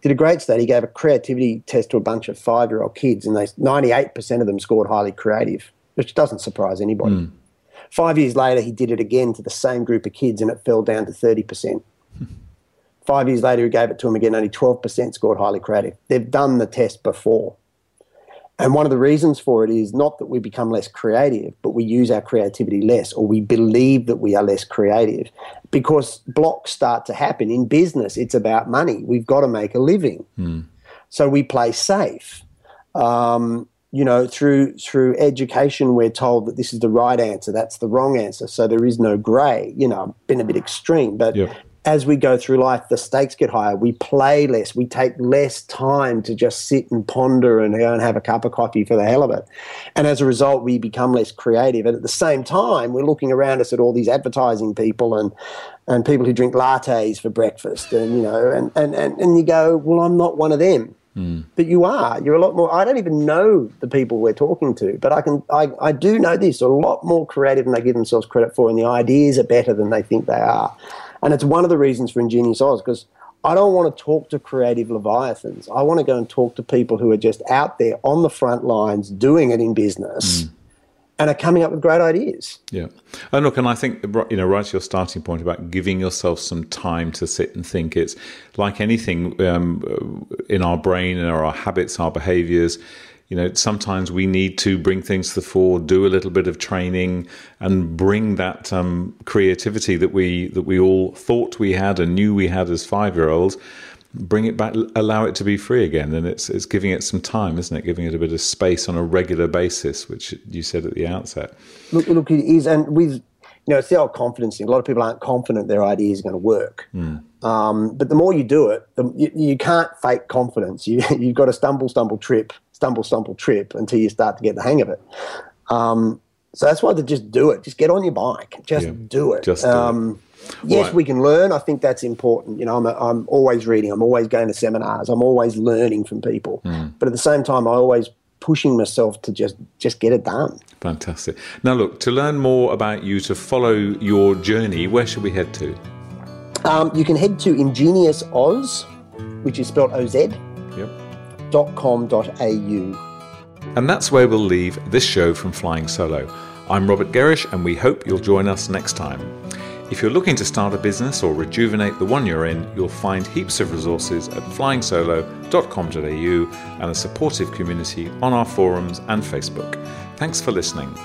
Did 0.02 0.12
a 0.12 0.16
great 0.16 0.42
study. 0.42 0.62
He 0.62 0.68
gave 0.68 0.84
a 0.84 0.88
creativity 0.88 1.62
test 1.68 1.92
to 1.92 1.98
a 1.98 2.02
bunch 2.02 2.28
of 2.28 2.38
five 2.38 2.72
year 2.72 2.82
old 2.82 2.96
kids, 2.96 3.26
and 3.26 3.38
they, 3.38 3.46
98% 3.46 4.42
of 4.42 4.48
them 4.48 4.60
scored 4.60 4.88
highly 4.88 5.12
creative, 5.12 5.72
which 5.94 6.16
doesn't 6.16 6.40
surprise 6.40 6.82
anybody. 6.82 7.16
Mm. 7.16 7.32
Five 7.92 8.18
years 8.18 8.36
later, 8.36 8.62
he 8.62 8.72
did 8.72 8.90
it 8.90 9.00
again 9.00 9.34
to 9.34 9.44
the 9.44 9.52
same 9.52 9.84
group 9.84 10.08
of 10.08 10.14
kids, 10.14 10.42
and 10.42 10.50
it 10.50 10.62
fell 10.66 10.82
down 10.82 11.06
to 11.06 11.12
30%. 11.12 11.84
Five 13.06 13.28
years 13.28 13.42
later, 13.42 13.64
he 13.64 13.70
gave 13.70 13.90
it 13.90 14.00
to 14.00 14.08
them 14.08 14.16
again, 14.16 14.36
only 14.36 14.50
12% 14.50 15.14
scored 15.14 15.38
highly 15.38 15.60
creative. 15.60 15.98
They've 16.08 16.30
done 16.30 16.60
the 16.60 16.68
test 16.68 17.04
before. 17.04 17.56
And 18.60 18.76
one 18.76 18.86
of 18.86 18.92
the 18.92 18.98
reasons 18.98 19.40
for 19.40 19.64
it 19.64 19.72
is 19.72 19.92
not 19.92 20.20
that 20.20 20.28
we 20.28 20.38
become 20.38 20.70
less 20.70 20.88
creative, 20.88 21.54
but 21.64 21.72
we 21.72 21.84
use 21.84 22.12
our 22.12 22.22
creativity 22.22 22.82
less, 22.82 23.12
or 23.12 23.26
we 23.26 23.42
believe 23.42 24.06
that 24.06 24.18
we 24.18 24.36
are 24.36 24.44
less 24.44 24.64
creative 24.64 25.32
because 25.72 26.20
blocks 26.28 26.70
start 26.70 27.08
to 27.08 27.14
happen. 27.14 27.50
In 27.50 27.66
business, 27.66 28.18
it's 28.18 28.36
about 28.36 28.70
money. 28.70 29.04
We've 29.04 29.26
got 29.26 29.42
to 29.42 29.48
make 29.48 29.74
a 29.74 29.80
living. 29.80 30.24
Mm. 30.38 30.66
So 31.10 31.28
we 31.28 31.42
play 31.42 31.72
safe. 31.72 32.44
Um, 32.94 33.68
you 33.92 34.06
know, 34.06 34.28
through 34.28 34.78
through 34.78 35.18
education, 35.18 35.96
we're 35.96 36.12
told 36.12 36.46
that 36.46 36.56
this 36.56 36.72
is 36.72 36.82
the 36.82 36.90
right 36.90 37.20
answer, 37.20 37.52
that's 37.52 37.80
the 37.80 37.88
wrong 37.88 38.18
answer. 38.18 38.48
So 38.48 38.68
there 38.68 38.86
is 38.86 39.00
no 39.00 39.18
grey. 39.18 39.74
You 39.76 39.88
know, 39.88 40.04
I've 40.04 40.28
been 40.28 40.40
a 40.40 40.46
bit 40.46 40.56
extreme, 40.56 41.18
but 41.18 41.36
yep 41.36 41.54
as 41.84 42.06
we 42.06 42.16
go 42.16 42.38
through 42.38 42.58
life, 42.58 42.84
the 42.90 42.98
stakes 42.98 43.34
get 43.34 43.50
higher. 43.50 43.76
We 43.76 43.94
play 43.94 44.46
less. 44.46 44.76
We 44.76 44.86
take 44.86 45.14
less 45.18 45.64
time 45.64 46.22
to 46.24 46.36
just 46.36 46.68
sit 46.68 46.90
and 46.92 47.08
ponder 47.08 47.60
and 47.60 47.74
go 47.74 47.92
and 47.92 48.02
have 48.02 48.16
a 48.16 48.22
cup 48.22 48.46
of 48.46 48.52
coffee 48.52 48.84
for 48.84 48.96
the 48.96 49.04
hell 49.04 49.24
of 49.24 49.32
it. 49.32 49.48
And 49.96 50.06
as 50.06 50.22
a 50.22 50.26
result, 50.26 50.64
we 50.64 50.78
become 50.78 51.12
less 51.12 51.32
creative. 51.32 51.88
And 51.88 51.96
at 51.96 52.04
the 52.04 52.08
same 52.08 52.44
time, 52.44 52.94
we're 52.94 53.06
looking 53.06 53.32
around 53.32 53.62
us 53.62 53.74
at 53.74 53.80
all 53.80 53.94
these 53.94 54.08
advertising 54.08 54.76
people 54.76 55.18
and 55.18 55.32
and 55.88 56.06
people 56.06 56.26
who 56.26 56.34
drink 56.34 56.54
lattes 56.54 57.20
for 57.20 57.30
breakfast. 57.30 57.92
And 57.92 58.16
you 58.16 58.22
know, 58.22 58.52
and 58.52 58.72
and 58.76 58.94
and, 58.94 59.20
and 59.20 59.38
you 59.38 59.44
go, 59.44 59.76
well, 59.78 60.02
I'm 60.02 60.18
not 60.18 60.38
one 60.38 60.52
of 60.52 60.60
them. 60.60 60.94
Mm. 61.18 61.44
But 61.56 61.66
you 61.66 61.84
are. 61.84 62.22
You're 62.24 62.36
a 62.36 62.40
lot 62.40 62.56
more. 62.56 62.74
I 62.74 62.86
don't 62.86 62.98
even 62.98 63.26
know 63.26 63.70
the 63.82 63.88
people 63.88 64.20
we're 64.20 64.34
talking 64.34 64.74
to, 64.76 64.98
but 65.02 65.12
I 65.12 65.22
can. 65.22 65.44
I, 65.52 65.70
I 65.82 65.92
do 65.92 66.20
know 66.20 66.38
this. 66.38 66.62
A 66.62 66.68
lot 66.68 67.04
more 67.04 67.26
creative 67.26 67.66
than 67.66 67.74
they 67.74 67.82
give 67.82 67.96
themselves 67.96 68.26
credit 68.26 68.56
for, 68.56 68.70
and 68.70 68.78
the 68.78 68.86
ideas 68.86 69.38
are 69.38 69.44
better 69.44 69.74
than 69.74 69.90
they 69.90 70.04
think 70.04 70.28
they 70.28 70.34
are. 70.34 70.74
And 71.22 71.34
it's 71.34 71.44
one 71.44 71.64
of 71.64 71.70
the 71.70 71.78
reasons 71.78 72.12
for 72.12 72.20
Ingenious 72.20 72.62
Oz 72.62 72.82
because 72.82 73.06
I 73.44 73.56
don't 73.56 73.74
want 73.74 73.96
to 73.96 74.04
talk 74.04 74.30
to 74.30 74.40
creative 74.40 74.92
leviathans. 74.92 75.68
I 75.70 75.82
want 75.82 76.00
to 76.00 76.04
go 76.04 76.18
and 76.18 76.30
talk 76.30 76.56
to 76.56 76.64
people 76.64 76.98
who 76.98 77.12
are 77.12 77.18
just 77.18 77.42
out 77.50 77.80
there 77.80 78.00
on 78.04 78.22
the 78.22 78.30
front 78.30 78.64
lines 78.64 79.10
doing 79.10 79.52
it 79.52 79.60
in 79.60 79.74
business. 79.74 80.44
Mm. 80.44 80.52
And 81.20 81.30
are 81.30 81.36
coming 81.36 81.62
up 81.62 81.70
with 81.70 81.82
great 81.82 82.02
ideas. 82.02 82.58
Yeah, 82.72 82.88
and 83.32 83.46
look, 83.46 83.56
and 83.56 83.68
I 83.68 83.76
think 83.76 84.04
you 84.32 84.38
know, 84.38 84.48
right 84.48 84.66
to 84.66 84.74
your 84.74 84.82
starting 84.82 85.22
point 85.22 85.44
about 85.44 85.70
giving 85.70 86.00
yourself 86.00 86.40
some 86.40 86.64
time 86.64 87.12
to 87.12 87.28
sit 87.28 87.54
and 87.54 87.64
think. 87.64 87.96
It's 87.96 88.16
like 88.58 88.82
anything 88.82 89.40
um, 89.40 90.28
in 90.50 90.64
our 90.64 90.78
brain 90.78 91.20
and 91.20 91.30
our 91.30 91.52
habits, 91.54 92.00
our 92.00 92.10
behaviors 92.10 92.80
you 93.32 93.38
know, 93.38 93.54
sometimes 93.54 94.12
we 94.12 94.28
need 94.28 94.58
to 94.58 94.78
bring 94.78 95.02
things 95.02 95.30
to 95.30 95.36
the 95.36 95.42
fore, 95.42 95.80
do 95.80 96.06
a 96.06 96.10
little 96.10 96.30
bit 96.30 96.48
of 96.48 96.58
training, 96.60 97.26
and 97.62 97.96
bring 97.96 98.36
that 98.36 98.74
um, 98.74 99.16
creativity 99.24 99.96
that 99.96 100.12
we 100.12 100.50
that 100.50 100.64
we 100.64 100.78
all 100.78 101.14
thought 101.14 101.58
we 101.58 101.72
had 101.72 101.98
and 101.98 102.14
knew 102.14 102.36
we 102.36 102.50
had 102.50 102.70
as 102.70 102.86
five 102.86 103.16
year 103.16 103.30
olds. 103.30 103.56
bring 104.14 104.44
it 104.44 104.58
back, 104.58 104.76
allow 104.98 105.24
it 105.24 105.34
to 105.36 105.46
be 105.46 105.56
free 105.56 105.86
again. 105.86 106.14
And 106.14 106.28
it's, 106.28 106.50
it's 106.50 106.66
giving 106.66 106.92
it 106.92 107.06
some 107.06 107.22
time, 107.22 107.58
isn't 107.58 107.78
it? 107.78 107.86
Giving 107.86 108.06
it 108.06 108.14
a 108.14 108.20
bit 108.20 108.34
of 108.34 108.42
space 108.42 108.90
on 108.90 108.98
a 108.98 109.04
regular 109.04 109.48
basis, 109.48 110.10
which 110.10 110.36
you 110.50 110.62
said 110.62 110.86
at 110.86 110.96
the 110.96 111.08
outset. 111.08 111.54
Look, 111.94 112.08
look, 112.08 112.30
it 112.30 112.44
is. 112.44 112.68
And 112.68 112.86
with, 112.90 113.14
you 113.14 113.22
know, 113.70 113.78
it's 113.78 113.88
the 113.88 113.96
old 113.96 114.12
confidence 114.12 114.58
thing. 114.58 114.68
A 114.68 114.72
lot 114.72 114.80
of 114.80 114.86
people 114.86 115.04
aren't 115.04 115.22
confident 115.22 115.70
their 115.70 115.86
idea 115.86 116.12
is 116.12 116.22
going 116.22 116.34
to 116.34 116.38
work. 116.38 116.90
Mm. 116.94 117.24
Um, 117.44 117.96
but 117.96 118.10
the 118.10 118.16
more 118.16 118.34
you 118.34 118.44
do 118.44 118.70
it, 118.70 118.86
the, 118.96 119.10
you, 119.16 119.32
you, 119.34 119.58
can't 119.58 119.90
fake 120.02 120.28
confidence. 120.28 120.86
You, 120.86 121.02
you've 121.18 121.36
got 121.36 121.46
to 121.46 121.54
stumble, 121.54 121.88
stumble, 121.88 122.18
trip, 122.18 122.52
stumble, 122.82 123.04
stumble, 123.04 123.36
trip 123.36 123.76
until 123.76 124.00
you 124.00 124.10
start 124.10 124.38
to 124.38 124.44
get 124.44 124.56
the 124.56 124.64
hang 124.64 124.82
of 124.82 124.90
it. 124.90 125.02
Um, 125.70 126.20
so 126.54 126.66
that's 126.66 126.82
why 126.82 126.94
to 126.94 127.04
just 127.04 127.32
do 127.32 127.52
it. 127.52 127.64
Just 127.64 127.78
get 127.78 127.90
on 127.90 128.04
your 128.04 128.12
bike. 128.12 128.56
Just 128.66 128.88
yeah, 128.88 128.94
do 129.08 129.34
it. 129.34 129.44
Just 129.44 129.64
do 129.64 129.70
um, 129.70 130.12
it 130.12 130.32
yes, 130.64 130.86
right. 130.86 130.94
we 130.94 131.04
can 131.04 131.22
learn. 131.22 131.52
I 131.52 131.60
think 131.60 131.82
that's 131.82 132.04
important. 132.04 132.60
You 132.60 132.66
know, 132.66 132.78
I'm, 132.78 132.86
a, 132.86 132.94
I'm 132.94 133.28
always 133.30 133.68
reading. 133.68 133.92
I'm 133.92 134.02
always 134.02 134.28
going 134.28 134.48
to 134.48 134.54
seminars. 134.54 135.10
I'm 135.10 135.22
always 135.22 135.58
learning 135.58 136.06
from 136.06 136.22
people. 136.22 136.62
Mm. 136.66 136.94
But 137.00 137.08
at 137.08 137.12
the 137.12 137.18
same 137.20 137.44
time, 137.44 137.68
I 137.68 137.72
always 137.72 138.10
pushing 138.40 138.76
myself 138.76 139.22
to 139.22 139.32
just 139.32 139.56
just 139.78 140.00
get 140.00 140.14
it 140.14 140.24
done. 140.24 140.60
Fantastic. 140.82 141.38
Now, 141.64 141.74
look 141.74 142.00
to 142.02 142.12
learn 142.12 142.38
more 142.38 142.74
about 142.74 143.04
you, 143.04 143.20
to 143.22 143.36
follow 143.36 143.74
your 143.74 144.36
journey. 144.36 144.88
Where 144.88 145.06
should 145.06 145.24
we 145.24 145.32
head 145.32 145.54
to? 145.56 145.78
Um, 146.64 146.92
you 146.96 147.04
can 147.04 147.16
head 147.16 147.40
to 147.40 147.54
Ingenious 147.54 148.24
Oz, 148.34 148.86
which 149.44 149.60
is 149.60 149.68
spelled 149.68 149.92
O 149.94 150.06
Z. 150.08 150.30
Yep. 151.52 151.52
Dot 151.52 151.76
com. 151.76 152.08
Dot 152.08 152.42
au. 152.42 153.08
And 153.76 153.90
that's 153.90 154.12
where 154.12 154.28
we'll 154.28 154.40
leave 154.40 154.80
this 154.90 155.06
show 155.06 155.34
from 155.34 155.52
Flying 155.52 155.88
Solo. 155.88 156.28
I'm 156.70 156.90
Robert 156.90 157.12
Gerrish, 157.12 157.52
and 157.54 157.64
we 157.64 157.76
hope 157.76 158.08
you'll 158.08 158.20
join 158.20 158.48
us 158.48 158.70
next 158.70 158.98
time. 158.98 159.22
If 159.92 160.02
you're 160.02 160.12
looking 160.12 160.38
to 160.38 160.46
start 160.46 160.74
a 160.74 160.78
business 160.78 161.22
or 161.22 161.34
rejuvenate 161.34 162.00
the 162.00 162.06
one 162.06 162.26
you're 162.26 162.46
in, 162.46 162.66
you'll 162.76 162.88
find 162.88 163.28
heaps 163.28 163.60
of 163.60 163.74
resources 163.74 164.30
at 164.30 164.42
flyingsolo.com.au 164.44 166.82
and 166.82 166.92
a 166.92 166.96
supportive 166.96 167.52
community 167.52 168.08
on 168.22 168.32
our 168.32 168.46
forums 168.46 169.02
and 169.10 169.22
Facebook. 169.22 169.76
Thanks 170.16 170.40
for 170.40 170.54
listening. 170.54 170.96